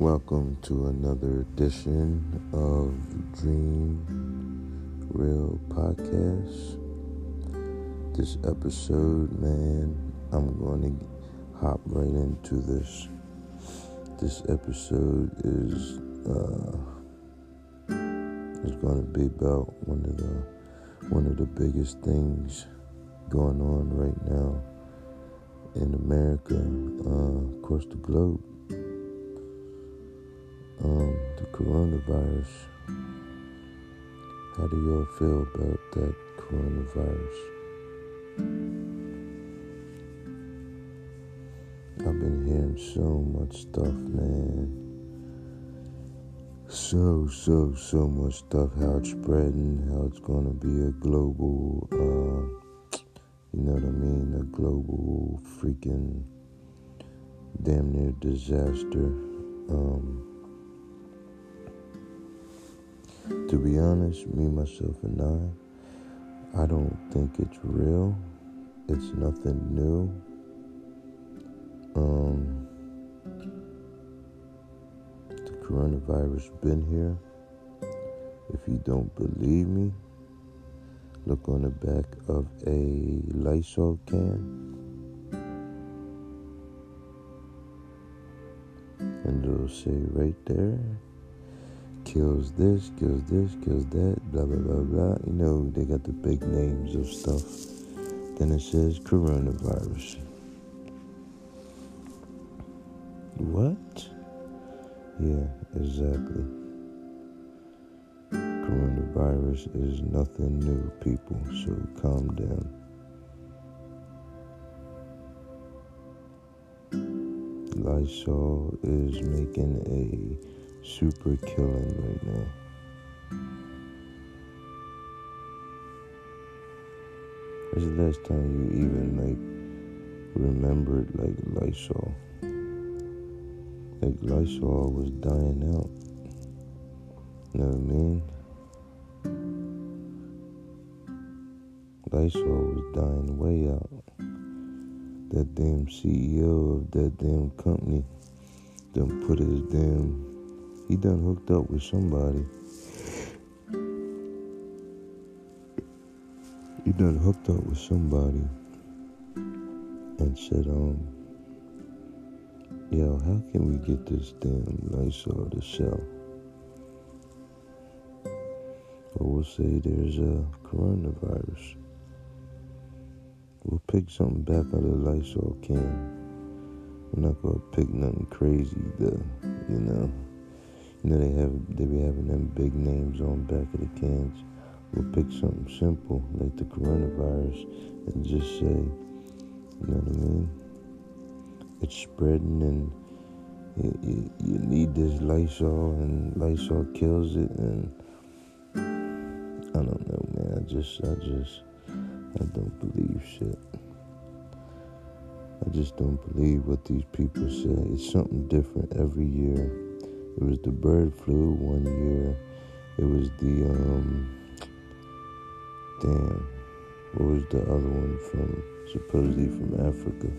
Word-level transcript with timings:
Welcome 0.00 0.56
to 0.62 0.86
another 0.86 1.42
edition 1.42 2.24
of 2.54 2.94
Dream 3.38 4.02
Real 5.10 5.60
Podcast. 5.68 6.78
This 8.16 8.38
episode, 8.48 9.30
man, 9.38 9.94
I'm 10.32 10.58
going 10.58 10.98
to 10.98 11.58
hop 11.60 11.82
right 11.84 12.06
into 12.06 12.62
this. 12.62 13.10
This 14.18 14.40
episode 14.48 15.32
is 15.44 15.98
uh, 16.26 16.78
is 18.64 18.76
going 18.76 19.04
to 19.04 19.18
be 19.18 19.26
about 19.26 19.70
one 19.86 20.02
of 20.06 20.16
the 20.16 21.12
one 21.14 21.26
of 21.26 21.36
the 21.36 21.44
biggest 21.44 22.00
things 22.00 22.66
going 23.28 23.60
on 23.60 23.90
right 23.90 24.30
now 24.30 24.62
in 25.74 25.92
America, 25.92 26.56
uh, 26.56 27.58
across 27.58 27.84
the 27.84 27.96
globe 27.96 28.42
um, 30.84 31.16
the 31.36 31.44
coronavirus. 31.52 32.48
How 34.56 34.66
do 34.66 34.76
y'all 34.76 35.06
feel 35.18 35.42
about 35.42 35.80
that 35.92 36.14
coronavirus? 36.38 37.38
I've 42.00 42.18
been 42.18 42.46
hearing 42.46 42.78
so 42.94 43.20
much 43.38 43.62
stuff, 43.62 43.92
man. 43.92 44.76
So, 46.68 47.26
so, 47.26 47.74
so 47.74 48.08
much 48.08 48.34
stuff. 48.36 48.70
How 48.78 48.96
it's 48.96 49.10
spreading, 49.10 49.86
how 49.92 50.06
it's 50.06 50.20
going 50.20 50.46
to 50.46 50.66
be 50.66 50.86
a 50.86 50.90
global, 50.92 51.88
uh, 51.92 52.96
you 53.52 53.62
know 53.62 53.72
what 53.72 53.82
I 53.82 53.90
mean? 53.90 54.34
A 54.40 54.44
global 54.44 55.42
freaking 55.58 56.22
damn 57.62 57.92
near 57.92 58.12
disaster. 58.12 59.06
Um, 59.68 60.29
to 63.30 63.58
be 63.58 63.78
honest, 63.78 64.26
me, 64.26 64.48
myself, 64.48 64.96
and 65.04 65.20
I, 65.22 66.62
I 66.62 66.66
don't 66.66 66.96
think 67.12 67.38
it's 67.38 67.58
real. 67.62 68.16
It's 68.88 69.12
nothing 69.14 69.60
new. 69.72 70.10
Um, 71.94 72.66
the 75.28 75.52
coronavirus 75.64 76.60
been 76.60 76.84
here. 76.90 77.16
If 78.52 78.66
you 78.66 78.80
don't 78.84 79.14
believe 79.14 79.68
me, 79.68 79.92
look 81.26 81.48
on 81.48 81.62
the 81.62 81.68
back 81.68 82.06
of 82.26 82.48
a 82.66 83.20
Lysol 83.32 83.98
can. 84.06 84.66
And 89.24 89.44
it'll 89.44 89.68
say 89.68 89.92
right 90.12 90.34
there 90.46 90.80
kills 92.12 92.50
this, 92.52 92.90
kills 92.98 93.22
this, 93.24 93.54
kills 93.64 93.86
that, 93.86 94.18
blah, 94.32 94.44
blah, 94.44 94.56
blah, 94.56 94.82
blah. 94.82 95.16
You 95.26 95.32
know, 95.32 95.70
they 95.70 95.84
got 95.84 96.02
the 96.02 96.12
big 96.12 96.42
names 96.42 96.96
of 96.96 97.06
stuff. 97.06 97.42
Then 98.36 98.50
it 98.50 98.60
says 98.60 98.98
coronavirus. 98.98 100.18
What? 103.36 104.08
Yeah, 105.20 105.46
exactly. 105.76 106.44
Coronavirus 108.32 109.68
is 109.76 110.02
nothing 110.02 110.58
new, 110.58 110.90
people, 111.00 111.40
so 111.64 111.76
calm 112.02 112.34
down. 112.34 112.76
Lysol 117.76 118.76
is 118.82 119.22
making 119.22 119.80
a 119.86 120.59
super 120.82 121.36
killing 121.46 121.94
right 121.98 122.22
now. 122.26 122.46
When's 127.72 127.96
the 127.96 128.02
last 128.02 128.24
time 128.24 128.50
you 128.52 128.66
even 128.84 129.16
like 129.16 129.38
remembered 130.34 131.10
like 131.14 131.36
Lysol? 131.54 132.14
Like 134.00 134.16
Lysol 134.22 134.92
was 134.92 135.10
dying 135.20 135.62
out. 135.76 135.90
You 137.52 137.60
know 137.60 137.66
what 137.66 137.76
I 137.76 137.92
mean? 137.92 138.22
Lysol 142.10 142.74
was 142.74 142.84
dying 142.94 143.38
way 143.38 143.68
out. 143.70 143.90
That 145.30 145.54
damn 145.54 145.86
CEO 145.86 146.76
of 146.76 146.90
that 146.90 147.16
damn 147.18 147.50
company 147.50 148.04
done 148.94 149.24
put 149.26 149.38
his 149.38 149.62
damn 149.70 150.29
he 150.90 150.96
done 150.96 151.22
hooked 151.22 151.52
up 151.52 151.70
with 151.70 151.84
somebody. 151.84 152.44
He 156.84 156.90
done 156.90 157.16
hooked 157.16 157.48
up 157.48 157.62
with 157.64 157.78
somebody 157.78 158.42
and 159.36 160.36
said, 160.36 160.66
um, 160.66 160.98
yo, 162.90 163.20
how 163.20 163.40
can 163.52 163.68
we 163.68 163.76
get 163.86 164.04
this 164.04 164.32
damn 164.40 164.80
Lysol 164.90 165.48
to 165.50 165.62
sell? 165.62 166.00
Or 169.14 169.26
we'll 169.30 169.44
say 169.44 169.78
there's 169.78 170.18
a 170.18 170.44
coronavirus. 170.64 171.76
We'll 173.62 173.82
pick 173.86 174.10
something 174.10 174.42
back 174.42 174.66
out 174.74 174.82
of 174.82 175.04
the 175.04 175.10
Lysol 175.12 175.56
can. 175.62 176.18
We're 177.12 177.28
not 177.28 177.40
gonna 177.42 177.60
pick 177.70 177.88
nothing 177.90 178.26
crazy, 178.28 178.82
though, 178.98 179.22
you 179.68 179.78
know. 179.78 180.10
You 181.02 181.10
know 181.10 181.18
they 181.18 181.32
have 181.40 181.52
they 181.76 181.86
be 181.86 182.02
having 182.02 182.28
them 182.28 182.52
big 182.54 182.74
names 182.74 183.20
on 183.22 183.44
back 183.44 183.72
of 183.72 183.80
the 183.80 184.00
cans. 184.00 184.44
We'll 184.92 185.10
pick 185.12 185.30
something 185.32 185.68
simple 185.78 186.22
like 186.34 186.56
the 186.56 186.64
coronavirus 186.64 187.64
and 188.08 188.26
just 188.26 188.58
say, 188.58 188.66
you 188.66 189.86
know 189.86 189.96
what 189.96 190.16
I 190.16 190.20
mean? 190.20 190.50
It's 191.80 191.96
spreading 191.96 192.60
and 192.62 192.92
you, 193.82 193.98
you, 194.02 194.30
you 194.44 194.58
need 194.58 194.94
this 194.94 195.20
Lysol 195.22 195.92
and 195.92 196.36
Lysol 196.36 196.84
kills 196.92 197.36
it 197.36 197.50
and 197.50 197.90
I 198.74 199.82
don't 199.82 200.06
know, 200.06 200.28
man. 200.34 200.58
I 200.58 200.70
just 200.70 201.00
I 201.02 201.14
just 201.14 201.62
I 202.34 202.44
don't 202.52 202.78
believe 202.78 203.22
shit. 203.38 203.58
I 205.64 205.70
just 205.70 205.96
don't 205.96 206.20
believe 206.32 206.66
what 206.66 206.84
these 206.84 207.04
people 207.12 207.48
say. 207.48 207.94
It's 207.94 208.12
something 208.12 208.48
different 208.48 208.92
every 208.96 209.26
year. 209.26 209.89
It 210.36 210.42
was 210.42 210.58
the 210.60 210.70
bird 210.70 211.14
flu 211.14 211.52
one 211.52 211.84
year. 211.84 212.36
It 212.98 213.04
was 213.04 213.30
the 213.40 213.70
um 213.70 214.36
damn 216.00 216.48
what 217.14 217.28
was 217.28 217.44
the 217.50 217.62
other 217.62 217.88
one 217.88 218.18
from 218.30 218.62
supposedly 218.92 219.48
from 219.48 219.74
Africa. 219.86 220.30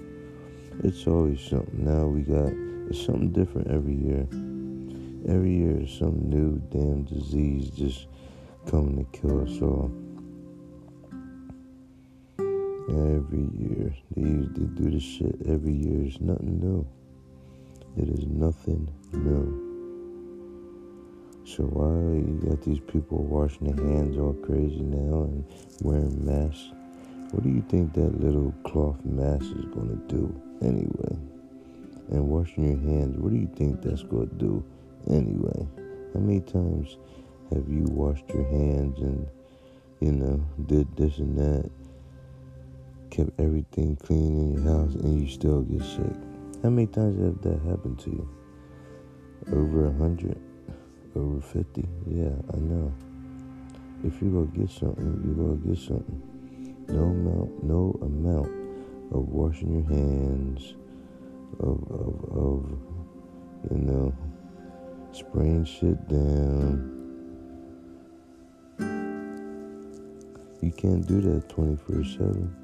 It's 0.84 1.06
always 1.06 1.41
something. 1.41 1.85
Now 1.85 2.07
we 2.07 2.22
got 2.22 2.52
it's 2.90 3.06
something 3.06 3.31
different 3.31 3.68
every 3.69 3.94
year. 3.94 4.28
Every 5.28 5.53
year 5.53 5.81
is 5.81 5.91
some 5.91 6.29
new 6.29 6.62
damn 6.72 7.03
disease 7.03 7.69
just 7.69 8.08
coming 8.68 8.97
to 8.97 9.19
kill 9.19 9.41
us 9.41 9.62
all. 9.62 9.91
Every 12.90 13.47
year. 13.53 13.96
They, 14.16 14.23
they 14.23 14.66
do 14.66 14.91
this 14.91 15.03
shit 15.03 15.35
every 15.47 15.73
year. 15.73 16.06
It's 16.06 16.19
nothing 16.19 16.59
new. 16.59 16.88
It 17.97 18.09
is 18.09 18.25
nothing 18.25 18.90
new. 19.13 19.70
So 21.57 21.63
why 21.63 22.16
you 22.16 22.39
got 22.47 22.62
these 22.62 22.79
people 22.79 23.23
washing 23.23 23.75
their 23.75 23.85
hands 23.85 24.17
all 24.17 24.31
crazy 24.31 24.79
now 24.79 25.23
and 25.23 25.44
wearing 25.81 26.23
masks? 26.23 26.72
What 27.31 27.44
do 27.44 27.50
you 27.50 27.62
think 27.67 27.91
that 27.94 28.22
little 28.22 28.53
cloth 28.64 29.03
mask 29.03 29.47
is 29.59 29.66
gonna 29.66 29.99
do 30.08 30.34
anyway? 30.61 31.20
And 32.08 32.29
washing 32.29 32.72
your 32.72 32.79
hands, 32.79 33.17
what 33.17 33.34
do 33.34 33.37
you 33.37 33.49
think 33.58 33.81
that's 33.81 34.03
gonna 34.03 34.28
do 34.37 34.64
anyway? 35.09 35.67
How 36.14 36.22
many 36.22 36.40
times 36.40 36.96
have 37.52 37.67
you 37.67 37.84
washed 37.84 38.29
your 38.29 38.47
hands 38.47 39.02
and 39.02 39.28
you 39.99 40.14
know 40.14 40.40
did 40.67 40.87
this 40.96 41.17
and 41.17 41.37
that, 41.37 41.70
kept 43.09 43.37
everything 43.41 43.97
clean 43.97 44.37
in 44.37 44.53
your 44.53 44.64
house, 44.64 44.96
and 44.96 45.20
you 45.20 45.28
still 45.28 45.64
get 45.64 45.84
sick? 45.84 46.16
How 46.64 46.70
many 46.70 46.87
times 46.87 47.20
have 47.20 47.41
that 47.41 47.59
happened 47.70 47.99
to 47.99 48.09
you? 48.09 48.29
Over 49.52 49.87
a 49.87 49.93
hundred? 49.93 50.40
Over 51.16 51.41
50. 51.41 51.87
Yeah, 52.08 52.29
I 52.53 52.58
know. 52.58 52.93
If 54.03 54.22
you 54.22 54.31
go 54.31 54.43
get 54.46 54.69
something, 54.69 55.22
you 55.23 55.34
go 55.34 55.55
get 55.55 55.78
something. 55.78 56.22
No 56.87 57.03
amount, 57.03 57.63
no 57.63 57.99
amount 58.02 58.47
of 59.13 59.28
washing 59.29 59.73
your 59.73 59.90
hands, 59.90 60.75
of, 61.59 61.84
of, 61.91 62.37
of 62.37 63.72
you 63.72 63.78
know, 63.78 64.13
spraying 65.11 65.66
shit 65.66 66.08
down. 66.08 66.97
You 70.61 70.72
can't 70.72 71.05
do 71.08 71.22
that 71.22 71.49
24 71.49 72.03
7. 72.03 72.55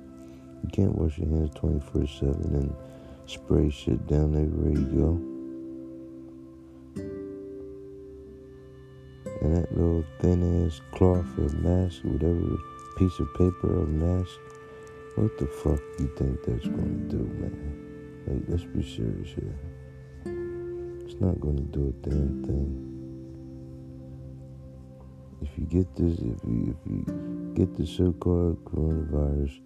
You 0.63 0.69
can't 0.71 0.95
wash 0.95 1.17
your 1.17 1.29
hands 1.29 1.51
24 1.55 2.07
7 2.07 2.33
and 2.55 2.75
spray 3.25 3.69
shit 3.69 4.05
down 4.07 4.35
everywhere 4.35 4.71
you 4.71 4.85
go. 4.99 5.36
That 9.57 9.75
little 9.75 10.05
thin 10.19 10.65
ass 10.65 10.81
cloth 10.91 11.25
or 11.37 11.49
mask, 11.57 12.01
whatever 12.03 12.57
piece 12.97 13.19
of 13.19 13.27
paper 13.33 13.81
or 13.81 13.87
mask, 13.87 14.37
what 15.15 15.35
the 15.39 15.47
fuck 15.47 15.79
you 15.99 16.07
think 16.15 16.43
that's 16.45 16.67
gonna 16.67 17.09
do, 17.09 17.17
man? 17.17 18.23
Like, 18.27 18.43
let's 18.47 18.65
be 18.65 18.83
serious 18.83 19.29
here. 19.33 19.57
It's 21.05 21.19
not 21.19 21.39
gonna 21.39 21.61
do 21.61 21.89
a 21.89 22.07
damn 22.07 22.43
thing. 22.45 22.83
If 25.41 25.49
you 25.57 25.65
get 25.65 25.95
this, 25.95 26.19
if 26.19 26.43
you 26.43 26.77
if 26.85 26.91
you 26.91 27.51
get 27.55 27.75
the 27.75 27.85
so-called 27.85 28.63
coronavirus, 28.65 29.59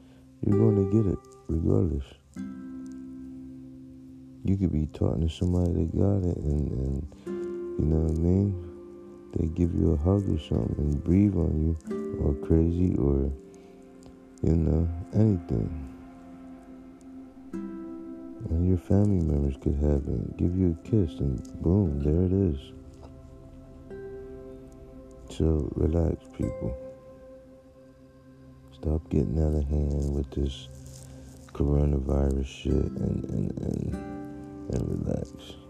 you're 0.46 0.58
gonna 0.58 0.90
get 0.90 1.12
it 1.12 1.20
regardless. 1.48 2.06
You 4.44 4.58
could 4.58 4.72
be 4.72 4.88
talking 4.88 5.28
to 5.28 5.34
somebody 5.34 5.74
that 5.74 5.96
got 5.96 6.24
it, 6.30 6.38
and, 6.38 6.72
and 6.72 7.08
you 7.26 7.86
know 7.86 8.00
what 8.04 8.18
I 8.18 8.22
mean. 8.22 8.71
They 9.34 9.48
give 9.48 9.74
you 9.74 9.94
a 9.94 9.98
hug 9.98 10.28
or 10.30 10.40
something 10.40 10.76
and 10.78 11.04
breathe 11.04 11.36
on 11.36 11.56
you, 11.58 12.18
or 12.20 12.34
crazy, 12.46 12.96
or 12.96 13.32
you 14.44 14.56
know 14.56 14.90
anything. 15.14 15.88
And 17.54 18.68
your 18.68 18.78
family 18.78 19.24
members 19.24 19.56
could 19.62 19.76
have 19.76 20.04
it, 20.08 20.38
give 20.38 20.58
you 20.58 20.78
a 20.78 20.88
kiss, 20.88 21.20
and 21.20 21.42
boom, 21.62 22.00
there 22.02 22.26
it 22.26 22.34
is. 22.34 22.60
So 25.30 25.72
relax, 25.76 26.26
people. 26.38 26.78
Stop 28.74 29.10
getting 29.10 29.40
out 29.40 29.54
of 29.56 29.68
hand 29.70 30.14
with 30.14 30.30
this 30.32 30.68
coronavirus 31.54 32.48
shit 32.48 32.74
and, 32.74 33.24
and, 33.30 33.52
and, 33.62 34.74
and 34.74 35.06
relax. 35.06 35.61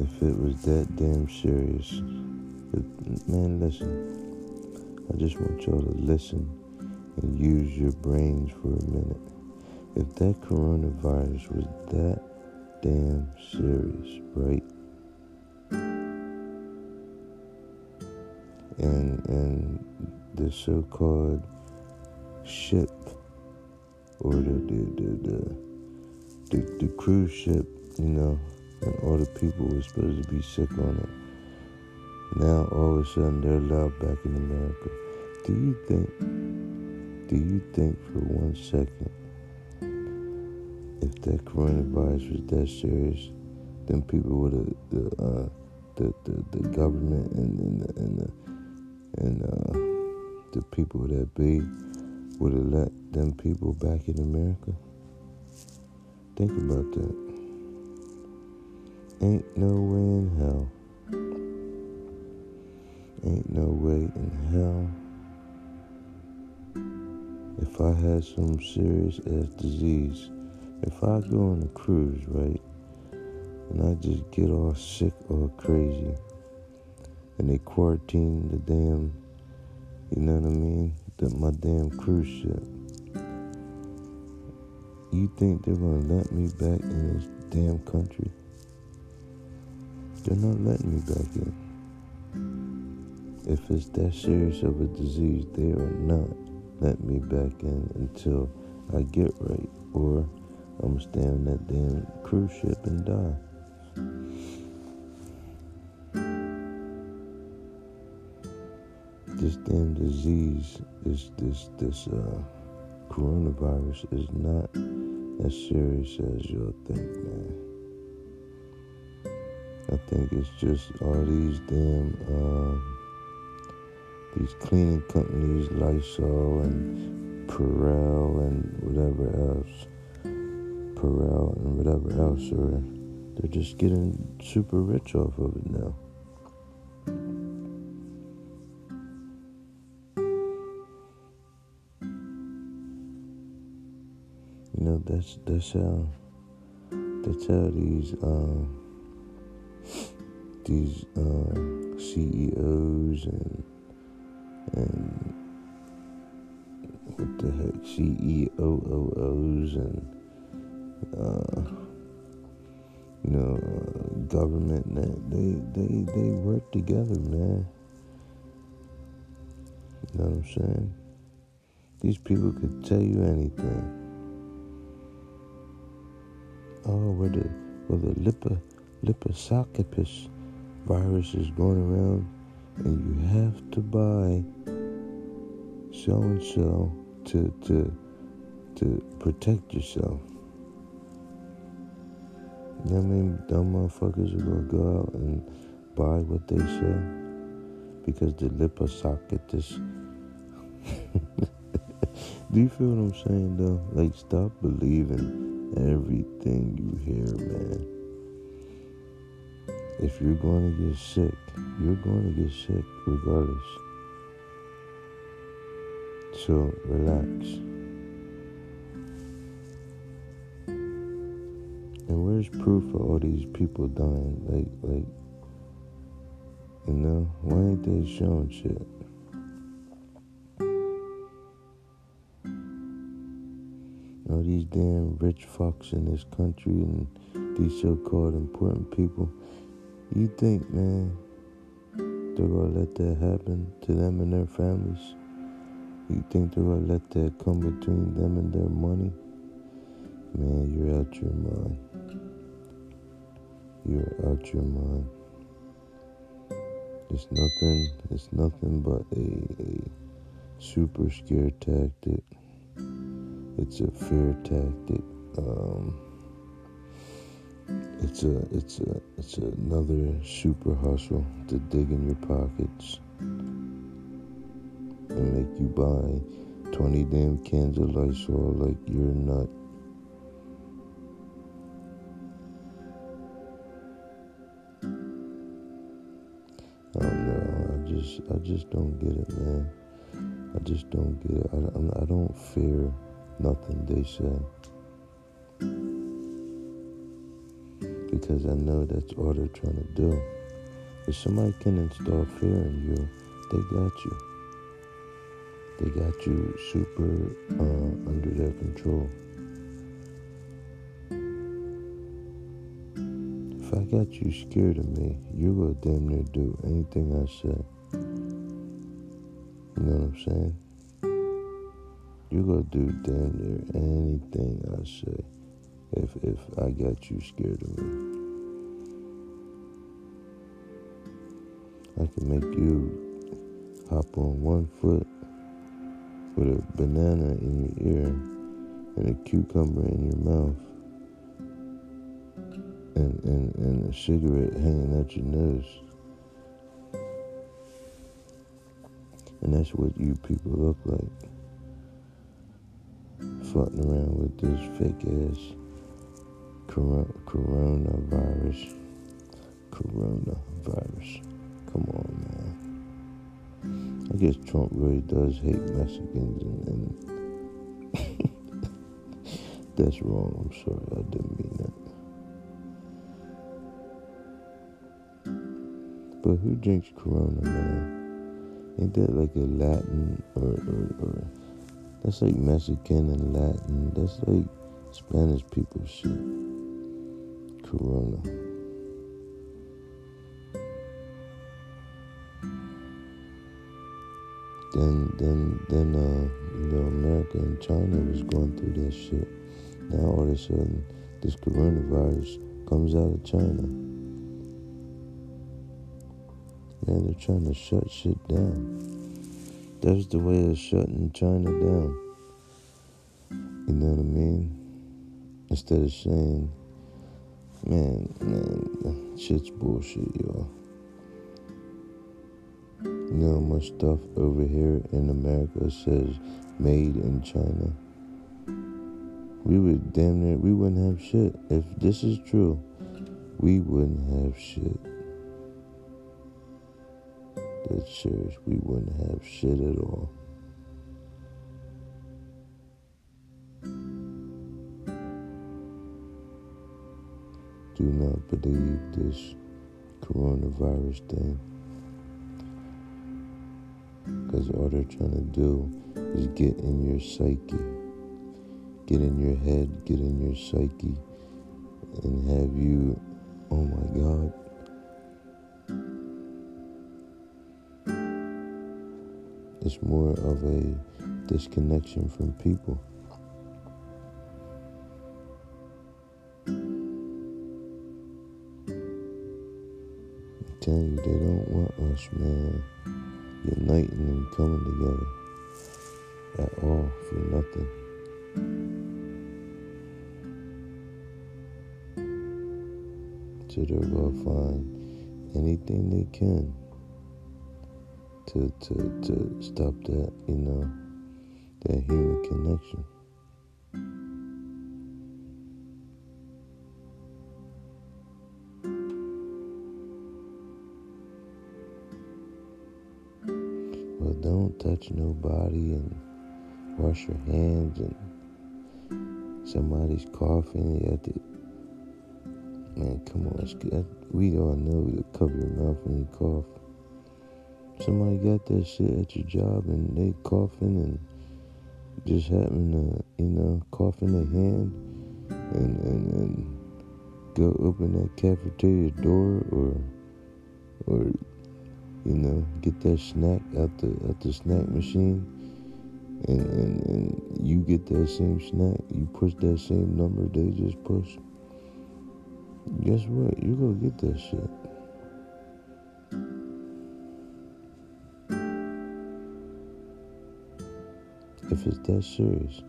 If 0.00 0.22
it 0.22 0.38
was 0.38 0.62
that 0.62 0.96
damn 0.96 1.28
serious, 1.28 2.00
man, 3.26 3.60
listen. 3.60 4.16
I 5.12 5.16
just 5.18 5.38
want 5.40 5.60
y'all 5.66 5.82
to 5.82 5.90
listen 5.90 6.48
and 7.20 7.38
use 7.38 7.76
your 7.76 7.92
brains 7.92 8.50
for 8.52 8.68
a 8.68 8.84
minute. 8.86 9.20
If 9.96 10.14
that 10.16 10.40
coronavirus 10.40 11.50
was 11.54 11.66
that 11.90 12.22
damn 12.80 13.28
serious, 13.50 14.20
right? 14.34 14.62
And 18.78 19.28
and 19.28 19.84
the 20.34 20.50
so-called 20.50 21.42
ship 22.44 22.90
or 24.20 24.32
the 24.32 24.40
the 24.40 24.80
the 24.96 25.10
the, 25.28 25.56
the, 26.50 26.86
the 26.86 26.88
cruise 26.96 27.32
ship, 27.32 27.66
you 27.98 28.06
know, 28.06 28.38
and 28.82 28.94
all 29.02 29.16
the 29.18 29.26
people 29.40 29.66
were 29.66 29.82
supposed 29.82 30.22
to 30.22 30.28
be 30.28 30.42
sick 30.42 30.70
on 30.78 30.98
it. 30.98 32.38
Now 32.38 32.64
all 32.72 32.98
of 32.98 33.06
a 33.06 33.06
sudden 33.06 33.40
they're 33.40 33.58
allowed 33.58 33.98
back 33.98 34.24
in 34.24 34.36
America. 34.36 34.90
Do 35.46 35.52
you 35.52 35.76
think? 35.86 36.08
Do 37.28 37.36
you 37.36 37.62
think 37.72 37.96
for 38.06 38.18
one 38.18 38.54
second 38.54 39.10
if 41.02 41.14
that 41.22 41.44
coronavirus 41.44 42.30
was 42.32 42.42
that 42.48 42.68
serious, 42.68 43.30
then 43.86 44.02
people 44.02 44.32
would 44.40 44.52
have 44.52 44.74
the, 44.90 45.06
uh, 45.22 45.48
the, 45.96 46.14
the 46.24 46.58
the 46.58 46.68
government 46.68 47.32
and 47.32 47.58
and 47.60 47.80
the, 47.82 48.00
and, 48.00 48.18
the, 48.18 48.30
and 49.22 49.42
uh, 49.42 49.72
the 50.52 50.62
people 50.72 51.00
that 51.08 51.34
be 51.34 51.60
would 52.38 52.52
have 52.52 52.66
let 52.66 53.12
them 53.12 53.32
people 53.32 53.72
back 53.74 54.08
in 54.08 54.18
America. 54.18 54.72
Think 56.36 56.50
about 56.52 56.92
that. 56.92 57.29
Ain't 59.22 59.56
no 59.56 59.68
way 59.68 60.00
in 60.18 60.30
hell. 60.38 60.70
Ain't 63.24 63.50
no 63.50 63.64
way 63.64 64.10
in 64.14 64.30
hell. 64.52 64.90
If 67.60 67.80
I 67.80 67.92
had 67.92 68.24
some 68.24 68.60
serious 68.60 69.18
ass 69.26 69.48
disease 69.60 70.30
if 70.82 71.04
I 71.04 71.20
go 71.20 71.50
on 71.50 71.62
a 71.62 71.78
cruise, 71.78 72.22
right, 72.26 72.60
and 73.12 73.82
I 73.82 73.94
just 74.00 74.30
get 74.30 74.48
all 74.48 74.74
sick 74.74 75.12
or 75.28 75.50
crazy, 75.58 76.14
and 77.38 77.50
they 77.50 77.58
quarantine 77.58 78.48
the 78.48 78.56
damn, 78.56 79.12
you 80.16 80.22
know 80.22 80.36
what 80.36 80.48
I 80.48 80.52
mean, 80.52 80.94
the, 81.18 81.28
my 81.36 81.50
damn 81.50 81.90
cruise 81.90 82.28
ship, 82.28 82.62
you 85.12 85.30
think 85.36 85.66
they're 85.66 85.74
gonna 85.74 86.14
let 86.14 86.32
me 86.32 86.48
back 86.48 86.80
in 86.80 87.18
this 87.18 87.28
damn 87.50 87.78
country? 87.80 88.30
They're 90.24 90.36
not 90.36 90.60
letting 90.60 90.94
me 90.94 91.00
back 91.00 91.34
in. 91.36 91.52
If 93.48 93.70
it's 93.70 93.86
that 93.90 94.12
serious 94.12 94.62
of 94.62 94.80
a 94.80 94.84
disease, 94.84 95.46
they 95.54 95.72
are 95.72 95.90
not 95.90 96.28
letting 96.80 97.06
me 97.06 97.18
back 97.20 97.62
in 97.62 97.90
until 97.94 98.50
I 98.94 99.02
get 99.02 99.32
right 99.40 99.68
or 99.94 100.28
I'm 100.82 100.96
gonna 100.96 101.00
stay 101.00 101.20
on 101.20 101.44
that 101.46 101.66
damn 101.68 102.06
cruise 102.22 102.52
ship 102.52 102.84
and 102.84 103.04
die. 103.04 103.36
This 109.40 109.56
damn 109.56 109.94
disease, 109.94 110.82
this 111.02 111.30
this 111.38 111.70
this 111.78 112.08
uh, 112.08 112.42
coronavirus 113.08 114.04
is 114.12 114.28
not 114.32 114.68
as 115.46 115.54
serious 115.68 116.18
as 116.36 116.44
y'all 116.50 116.74
think, 116.86 117.00
man. 117.00 117.39
I 119.92 119.96
think 120.08 120.32
it's 120.32 120.48
just 120.60 120.92
all 121.02 121.24
these 121.24 121.58
damn 121.60 122.16
uh, 122.30 122.78
these 124.36 124.54
cleaning 124.60 125.02
companies, 125.02 125.68
Lysol 125.72 126.60
and 126.60 127.48
Purell 127.48 128.46
and 128.46 128.78
whatever 128.82 129.26
else 129.48 129.88
Purell 131.00 131.56
and 131.56 131.76
whatever 131.76 132.12
else, 132.22 132.52
or 132.52 132.82
they're 133.34 133.50
just 133.50 133.78
getting 133.78 134.38
super 134.42 134.80
rich 134.80 135.14
off 135.14 135.36
of 135.38 135.56
it 135.56 135.70
now. 135.70 135.94
You 144.78 144.84
know, 144.84 145.02
that's 145.04 145.38
that's 145.46 145.72
how 145.72 146.06
that's 146.90 147.46
how 147.46 147.70
these 147.74 148.14
uh, 148.22 148.79
these 150.64 151.04
uh, 151.16 151.54
CEOs 151.98 153.24
and 153.26 153.64
and 154.74 155.34
what 157.16 157.38
the 157.38 157.50
heck 157.52 157.84
CEOs 157.84 159.74
and 159.74 160.20
uh, 161.16 161.80
you 163.24 163.30
know, 163.30 163.56
uh, 163.56 164.14
government, 164.28 164.86
they, 165.30 165.80
they, 165.80 166.02
they 166.04 166.30
work 166.30 166.70
together, 166.72 167.18
man. 167.20 167.66
You 170.12 170.18
know 170.18 170.24
what 170.24 170.32
I'm 170.32 170.44
saying? 170.44 170.94
These 172.00 172.18
people 172.18 172.52
could 172.52 172.84
tell 172.84 173.02
you 173.02 173.22
anything. 173.22 173.96
Oh, 176.86 177.10
where 177.12 177.28
the, 177.28 177.46
where 177.88 177.98
the 177.98 178.18
lipa, 178.20 178.56
liposarcopus 179.04 180.30
virus 180.86 181.34
is 181.34 181.50
going 181.50 181.78
around, 181.78 182.26
and 182.78 182.98
you 183.06 183.14
have 183.28 183.70
to 183.72 183.80
buy 183.80 184.42
so 185.92 186.22
and 186.22 186.42
so 186.42 186.92
to 187.24 187.52
to 187.66 187.96
to 188.76 189.16
protect 189.18 189.74
yourself. 189.74 190.20
You 192.84 192.92
know 192.92 193.00
what 193.00 193.04
I 193.04 193.08
mean? 193.08 193.38
Dumb 193.48 193.72
motherfuckers 193.74 194.34
are 194.34 194.44
gonna 194.44 194.62
go 194.62 195.00
out 195.00 195.12
and 195.14 195.42
buy 195.94 196.20
what 196.20 196.48
they 196.48 196.58
say 196.58 197.20
because 198.06 198.34
the 198.34 198.88
socket 198.88 199.46
this. 199.48 199.72
Do 202.52 202.60
you 202.60 202.68
feel 202.68 202.88
what 202.88 203.02
I'm 203.02 203.14
saying 203.14 203.56
though? 203.58 203.80
Like 203.92 204.14
stop 204.14 204.50
believing 204.62 205.74
everything 205.76 206.76
you 206.76 206.96
hear, 207.04 207.26
man. 207.36 207.89
If 210.02 210.18
you're 210.20 210.34
going 210.34 210.74
to 210.74 210.88
get 210.88 210.96
sick, 210.98 211.34
you're 211.78 211.94
going 211.96 212.34
to 212.34 212.42
get 212.42 212.52
sick 212.52 212.84
regardless. 213.06 213.64
So 216.46 216.72
relax. 216.86 217.46
And 222.08 222.24
where's 222.24 222.48
proof 222.48 222.94
of 222.94 223.02
all 223.02 223.18
these 223.18 223.46
people 223.52 223.88
dying? 223.88 224.40
Like, 224.48 224.68
like, 224.90 225.06
you 226.88 226.94
know, 226.94 227.30
why 227.42 227.58
ain't 227.58 227.82
they 227.84 228.04
showing 228.10 228.48
shit? 228.48 228.86
All 234.30 234.42
these 234.42 234.64
damn 234.64 235.16
rich 235.18 235.46
fucks 235.46 235.92
in 235.92 236.10
this 236.10 236.24
country 236.34 236.72
and 236.72 237.06
these 237.58 237.80
so-called 237.82 238.34
important 238.34 238.90
people, 238.96 239.28
you 240.14 240.26
think, 240.38 240.68
man, 240.70 241.16
they're 241.94 242.48
gonna 242.48 242.78
let 242.78 242.94
that 242.96 243.16
happen 243.18 243.72
to 243.82 243.92
them 243.92 244.20
and 244.20 244.32
their 244.32 244.46
families? 244.46 245.14
You 246.08 246.24
think 246.30 246.54
they're 246.54 246.64
gonna 246.64 246.92
let 246.92 247.08
that 247.10 247.38
come 247.44 247.60
between 247.60 248.14
them 248.14 248.38
and 248.38 248.52
their 248.52 248.68
money? 248.68 249.12
Man, 250.34 250.74
you're 250.74 250.98
out 250.98 251.14
your 251.14 251.32
mind. 251.32 251.78
You're 253.84 254.30
out 254.30 254.52
your 254.52 254.62
mind. 254.62 255.08
It's 257.10 257.26
nothing. 257.30 257.88
It's 258.10 258.28
nothing 258.32 258.80
but 258.82 259.02
a, 259.16 259.62
a 259.62 260.60
super 260.60 261.10
scare 261.10 261.50
tactic. 261.60 262.22
It's 263.58 263.80
a 263.80 263.90
fear 263.90 264.36
tactic. 264.44 265.02
Um, 265.38 266.09
it's 268.02 268.22
a 268.22 268.38
it's 268.56 268.80
a 268.80 269.00
it's 269.18 269.36
another 269.36 270.12
super 270.24 270.74
hustle 270.74 271.24
to 271.48 271.58
dig 271.58 271.90
in 271.90 272.06
your 272.06 272.14
pockets 272.16 272.98
and 275.10 275.34
make 275.34 275.60
you 275.60 275.68
buy 275.68 276.20
twenty 276.72 277.04
damn 277.04 277.38
cans 277.44 277.78
of 277.78 277.94
Lysol 277.94 278.54
like 278.54 278.76
you're 278.86 279.10
a 279.10 279.14
nut. 279.14 279.48
I 286.96 287.02
don't 287.02 287.26
know. 287.26 287.74
I 287.74 287.88
just 287.88 288.20
I 288.34 288.38
just 288.38 288.70
don't 288.70 288.98
get 288.98 289.16
it, 289.16 289.28
man. 289.38 289.70
I 290.54 290.58
just 290.60 290.90
don't 290.90 291.20
get 291.20 291.36
it. 291.36 291.50
I, 291.52 292.02
I 292.02 292.04
don't 292.06 292.36
fear 292.36 292.92
nothing 293.38 293.84
they 293.86 294.02
say. 294.04 294.79
Because 298.20 298.44
I 298.44 298.54
know 298.54 298.84
that's 298.84 299.12
all 299.14 299.32
they're 299.32 299.48
trying 299.48 299.76
to 299.76 299.88
do. 299.94 300.22
If 301.08 301.16
somebody 301.16 301.54
can 301.60 301.78
install 301.78 302.26
fear 302.38 302.66
in 302.66 302.84
you, 302.84 303.08
they 303.50 303.58
got 303.74 304.04
you. 304.04 304.18
They 305.78 305.90
got 305.90 306.26
you 306.26 306.54
super 306.70 307.34
uh, 307.58 308.10
under 308.10 308.30
their 308.30 308.52
control. 308.52 309.08
If 313.58 313.74
I 313.74 313.84
got 313.84 314.12
you 314.12 314.30
scared 314.32 314.78
of 314.78 314.88
me, 314.98 315.16
you're 315.34 315.54
gonna 315.54 315.74
damn 315.80 316.06
near 316.06 316.22
do 316.24 316.58
anything 316.64 317.14
I 317.16 317.26
say. 317.26 317.64
You 319.76 319.82
know 319.82 319.96
what 319.96 320.08
I'm 320.08 320.18
saying? 320.24 320.56
You're 322.30 322.44
gonna 322.44 322.62
do 322.64 322.86
damn 323.02 323.32
near 323.38 323.60
anything 323.74 324.62
I 324.70 324.84
say 324.84 325.24
if 325.92 326.16
if 326.22 326.38
I 326.58 326.70
got 326.70 327.10
you 327.10 327.20
scared 327.20 327.62
of 327.62 327.78
me. 327.78 328.10
I 332.00 332.06
can 332.06 332.30
make 332.30 332.56
you 332.56 333.10
hop 333.90 334.16
on 334.16 334.40
one 334.40 334.66
foot 334.80 335.06
with 336.36 336.48
a 336.48 336.62
banana 336.76 337.32
in 337.32 337.74
your 337.76 337.94
ear 337.94 338.06
and 338.96 339.10
a 339.10 339.14
cucumber 339.28 339.86
in 339.88 340.10
your 340.10 340.20
mouth 340.20 340.56
and, 342.94 343.24
and, 343.24 343.54
and 343.56 343.92
a 343.92 343.96
cigarette 343.96 344.54
hanging 344.54 344.98
out 344.98 345.14
your 345.14 345.26
nose. 345.26 345.66
And 349.42 349.54
that's 349.54 349.74
what 349.74 349.98
you 350.00 350.14
people 350.26 350.52
look 350.52 350.78
like. 350.84 351.30
Floating 353.52 353.84
around 353.84 354.16
with 354.16 354.38
this 354.38 354.78
fake 354.78 355.04
ass 355.04 355.59
coronavirus. 356.70 358.74
Coronavirus. 359.70 361.22
Come 361.72 361.84
on, 361.94 362.08
man. 362.22 362.52
I 364.12 364.14
guess 364.16 364.36
Trump 364.46 364.70
really 364.72 365.02
does 365.02 365.38
hate 365.38 365.60
Mexicans 365.60 366.42
and, 366.42 366.68
and 366.68 366.94
that's 369.76 370.02
wrong. 370.02 370.34
I'm 370.40 370.52
sorry, 370.64 370.86
I 370.92 371.02
didn't 371.10 371.38
mean 371.38 371.52
that. 371.58 371.72
But 376.22 376.36
who 376.36 376.54
drinks 376.56 376.88
Corona, 376.96 377.42
man? 377.42 377.96
Ain't 378.80 378.94
that 378.94 379.14
like 379.14 379.34
a 379.36 379.40
Latin 379.40 380.22
or, 380.34 380.42
or, 380.42 380.96
or 381.06 381.22
that's 382.04 382.22
like 382.22 382.34
Mexican 382.34 383.10
and 383.10 383.34
Latin. 383.34 383.92
That's 383.94 384.18
like 384.26 384.46
Spanish 384.92 385.42
people 385.50 385.84
shit. 385.86 386.10
Corona. 387.62 388.20
Then, 394.72 395.12
then, 395.18 395.60
then, 395.68 395.94
uh, 395.94 396.58
you 396.58 396.66
know, 396.72 396.86
America 396.86 397.38
and 397.38 397.60
China 397.60 397.96
was 398.10 398.22
going 398.22 398.56
through 398.56 398.84
that 398.84 398.92
shit. 398.92 399.28
Now 399.90 400.06
all 400.06 400.22
of 400.22 400.30
a 400.30 400.36
sudden, 400.38 400.84
this 401.22 401.36
coronavirus 401.36 402.38
comes 402.68 402.94
out 402.94 403.12
of 403.14 403.24
China. 403.24 403.62
Man, 406.86 407.04
they're 407.04 407.14
trying 407.14 407.46
to 407.46 407.54
shut 407.54 407.90
shit 407.90 408.16
down. 408.28 408.78
That's 409.80 410.06
the 410.06 410.18
way 410.18 410.50
of 410.50 410.58
shutting 410.58 411.10
China 411.12 411.50
down. 411.50 411.98
You 413.66 413.74
know 413.74 413.86
what 413.86 413.98
I 413.98 414.02
mean? 414.02 414.59
Instead 415.50 415.82
of 415.82 415.92
saying, 415.92 416.50
man, 417.66 418.14
man, 418.20 419.18
shit's 419.18 419.50
bullshit, 419.50 420.14
y'all. 420.20 420.48
You 422.84 423.16
know 423.16 423.40
much 423.40 423.66
stuff 423.66 423.98
over 424.16 424.44
here 424.44 424.80
in 424.92 425.10
America 425.10 425.68
says 425.68 426.20
made 426.60 426.94
in 426.94 427.20
China? 427.22 427.72
We 429.42 429.58
would 429.58 429.92
damn 429.92 430.22
near, 430.22 430.36
we 430.36 430.52
wouldn't 430.52 430.86
have 430.86 431.04
shit. 431.04 431.34
If 431.50 431.64
this 431.78 432.04
is 432.04 432.18
true, 432.24 432.62
we 433.38 433.58
wouldn't 433.58 434.08
have 434.22 434.40
shit. 434.40 434.78
That's 437.68 438.02
serious. 438.02 438.36
We 438.46 438.58
wouldn't 438.62 438.96
have 439.08 439.26
shit 439.26 439.58
at 439.58 439.78
all. 439.78 440.10
Do 447.80 447.86
not 447.86 448.28
believe 448.28 448.78
this 448.92 449.34
coronavirus 450.02 451.00
thing. 451.08 451.40
Because 454.26 454.50
all 454.50 454.68
they're 454.68 454.84
trying 454.84 455.12
to 455.12 455.40
do 455.40 455.66
is 456.14 456.26
get 456.26 456.58
in 456.58 456.90
your 456.90 457.00
psyche, 457.00 457.56
get 458.86 459.00
in 459.00 459.18
your 459.18 459.34
head, 459.34 459.86
get 459.86 459.98
in 459.98 460.20
your 460.20 460.36
psyche, 460.36 460.94
and 462.02 462.28
have 462.28 462.54
you, 462.54 463.00
oh 463.50 463.64
my 463.64 463.98
God, 463.98 464.34
It's 469.62 469.80
more 469.82 470.10
of 470.10 470.42
a 470.42 470.74
disconnection 471.26 472.08
from 472.08 472.32
people. 472.32 472.78
Us, 481.92 482.08
man, 482.12 482.62
uniting 483.44 483.90
and 483.90 484.30
coming 484.36 484.64
together 484.64 485.06
at 486.38 486.64
all 486.64 486.90
for 487.08 487.16
nothing. 487.16 487.68
So 493.48 493.64
they're 493.64 493.88
gonna 493.88 494.24
find 494.24 494.62
anything 495.34 495.90
they 495.90 496.06
can 496.16 496.54
to, 498.28 498.52
to, 498.60 498.74
to 499.02 499.42
stop 499.42 499.74
that, 499.84 500.12
you 500.28 500.36
know, 500.36 500.70
that 501.62 501.82
human 501.82 502.22
connection. 502.24 502.84
Don't 514.14 514.58
touch 514.58 514.90
nobody 514.90 515.72
and 515.72 515.94
wash 516.78 517.06
your 517.06 517.18
hands 517.26 517.78
and 517.78 519.48
somebody's 519.48 520.06
coughing. 520.12 520.84
Have 520.90 521.02
to, 521.02 521.20
man, 522.76 523.00
come 523.10 523.26
on. 523.28 523.86
We 524.12 524.38
all 524.38 524.54
know 524.54 524.90
to 524.96 525.18
cover 525.18 525.36
your 525.36 525.50
mouth 525.50 525.78
when 525.84 525.98
you 525.98 526.08
cough 526.12 526.44
somebody 527.80 528.16
got 528.18 528.44
that 528.46 528.66
shit 528.66 528.90
at 528.98 529.16
your 529.16 529.26
job 529.26 529.64
and 529.66 529.96
they 529.96 530.14
coughing 530.22 530.76
and 530.82 530.98
just 532.06 532.28
happen 532.28 532.72
to, 532.72 533.22
you 533.22 533.30
know, 533.30 533.62
cough 533.70 534.00
in 534.02 534.12
their 534.12 534.40
hand 534.40 534.72
and, 535.54 535.80
and, 535.80 536.12
and 536.12 536.58
go 537.34 537.56
open 537.60 537.92
that 538.00 538.16
cafeteria 538.16 538.90
door 539.02 539.44
or 539.50 539.76
or 540.86 541.06
you 542.04 542.14
know 542.14 542.46
get 542.60 542.80
that 542.80 542.98
snack 542.98 543.40
out 543.58 543.76
the 543.78 543.88
out 544.08 544.20
the 544.20 544.32
snack 544.32 544.68
machine 544.68 545.24
and, 546.28 546.40
and, 546.40 546.86
and 546.86 547.48
you 547.48 547.60
get 547.60 547.86
that 547.86 548.08
same 548.08 548.40
snack 548.40 548.78
you 548.94 549.06
push 549.14 549.34
that 549.40 549.58
same 549.58 549.96
number 549.96 550.22
they 550.28 550.50
just 550.50 550.82
push. 550.84 551.16
Guess 552.84 553.06
what? 553.06 553.42
You 553.42 553.54
gonna 553.54 553.74
get 553.74 553.98
that 553.98 554.20
shit. 554.20 554.50
If 561.50 561.66
it's 561.66 561.78
that 561.78 562.04
serious 562.04 562.62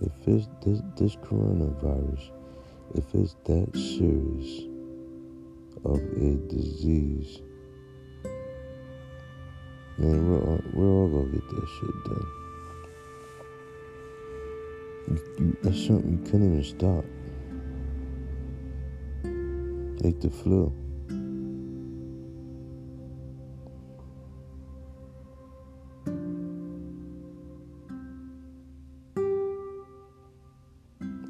if 0.00 0.28
it's 0.28 0.48
this, 0.64 0.82
this 0.96 1.16
coronavirus 1.16 2.30
if 2.94 3.04
it's 3.14 3.36
that 3.44 3.70
serious 3.74 4.68
of 5.84 5.98
a 5.98 6.36
disease, 6.48 7.42
man, 9.98 10.30
we're 10.30 10.40
all, 10.40 10.60
we're 10.72 10.86
all 10.88 11.08
gonna 11.08 11.32
get 11.32 11.48
that 11.48 11.68
shit 11.68 12.04
done. 12.04 12.26
You, 15.08 15.18
you, 15.38 15.56
that's 15.62 15.86
something 15.86 16.10
you 16.10 16.24
couldn't 16.24 16.52
even 16.52 16.64
stop. 16.64 17.04
Like 20.04 20.20
the 20.20 20.30
flu. 20.30 20.72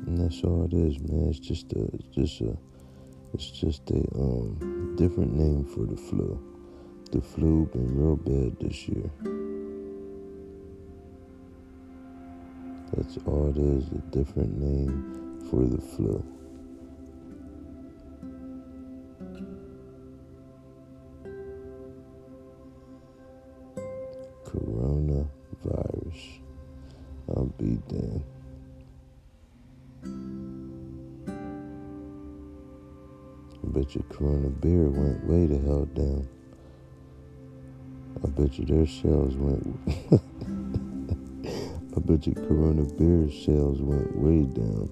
And 0.07 0.19
that's 0.19 0.43
all 0.43 0.65
it 0.65 0.73
is, 0.73 0.99
man. 1.01 1.29
It's 1.29 1.39
just 1.39 1.73
a, 1.73 1.89
just 2.11 2.41
a, 2.41 2.57
it's 3.33 3.51
just 3.51 3.91
a 3.91 4.03
um, 4.17 4.95
different 4.97 5.35
name 5.35 5.65
for 5.65 5.87
the 5.87 5.97
flu. 5.97 6.54
The 7.15 7.21
flu 7.21 7.67
been 7.67 7.97
real 7.97 8.17
bad 8.17 8.59
this 8.59 8.89
year. 8.89 9.09
That's 12.93 13.19
all 13.25 13.51
it 13.51 13.57
is, 13.57 13.87
a 13.93 13.99
different 14.11 14.59
name 14.59 15.39
for 15.49 15.65
the 15.65 15.81
flu. 15.81 16.25
Coronavirus. 24.45 26.41
I'll 27.29 27.45
be 27.45 27.79
damned. 27.89 28.25
I 33.63 33.67
bet 33.67 33.95
your 33.95 34.03
Corona 34.11 34.49
beer 34.49 34.89
went 34.89 35.25
way 35.27 35.47
the 35.47 35.59
hell 35.65 35.85
down. 35.85 36.34
I 38.37 38.41
bet 38.43 38.59
you 38.59 38.65
their 38.65 38.87
sales 38.87 39.37
went. 39.37 39.65
I 41.97 42.01
bet 42.01 42.27
your 42.27 42.35
Corona 42.35 42.83
beer 42.83 43.31
sales 43.31 43.81
went 43.81 44.17
way 44.17 44.43
down. 44.43 44.91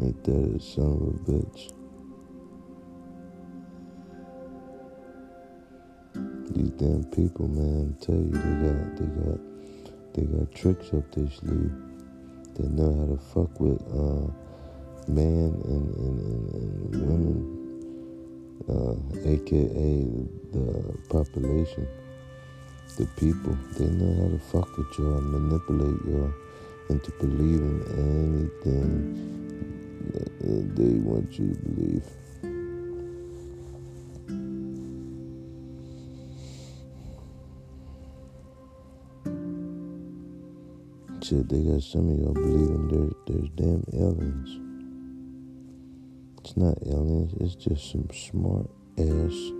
Ain't 0.00 0.24
that 0.24 0.56
a 0.56 0.58
son 0.58 0.86
of 0.86 1.02
a 1.02 1.30
bitch? 1.30 1.72
These 6.56 6.70
damn 6.70 7.04
people, 7.04 7.48
man, 7.48 7.94
I 8.00 8.04
tell 8.04 8.14
you, 8.14 8.30
they 8.30 8.56
got, 8.64 8.96
they 8.96 9.06
got, 9.20 9.40
they 10.14 10.22
got 10.38 10.54
tricks 10.54 10.94
up 10.94 11.12
their 11.14 11.30
sleeve. 11.30 11.72
They 12.54 12.68
know 12.68 12.94
how 12.96 13.06
to 13.14 13.20
fuck 13.34 13.60
with 13.60 13.82
uh, 13.92 14.32
man 15.12 15.60
and, 15.66 15.94
and, 15.94 16.20
and, 16.54 16.94
and 16.94 17.06
women 17.06 17.60
uh, 18.68 18.94
aka 19.28 20.06
the 20.52 20.98
population, 21.10 21.86
the 22.96 23.06
people. 23.16 23.56
They 23.78 23.86
know 23.86 24.14
how 24.22 24.28
to 24.28 24.38
fuck 24.38 24.76
with 24.76 24.98
y'all 24.98 25.18
and 25.18 25.30
manipulate 25.32 26.00
y'all 26.06 26.32
into 26.88 27.10
believing 27.12 27.82
anything 27.92 29.40
they 30.74 30.98
want 31.00 31.38
you 31.38 31.48
to 31.48 31.54
believe. 31.54 32.04
Shit, 41.22 41.48
they 41.48 41.62
got 41.62 41.82
some 41.82 42.08
of 42.10 42.18
y'all 42.18 42.34
believing 42.34 42.88
there, 42.88 43.10
there's 43.26 43.50
damn 43.54 43.84
aliens. 43.92 44.58
It's 46.40 46.56
not 46.56 46.76
aliens, 46.86 47.34
it's 47.40 47.54
just 47.54 47.90
some 47.92 48.08
smart 48.12 48.68
ass 48.98 49.52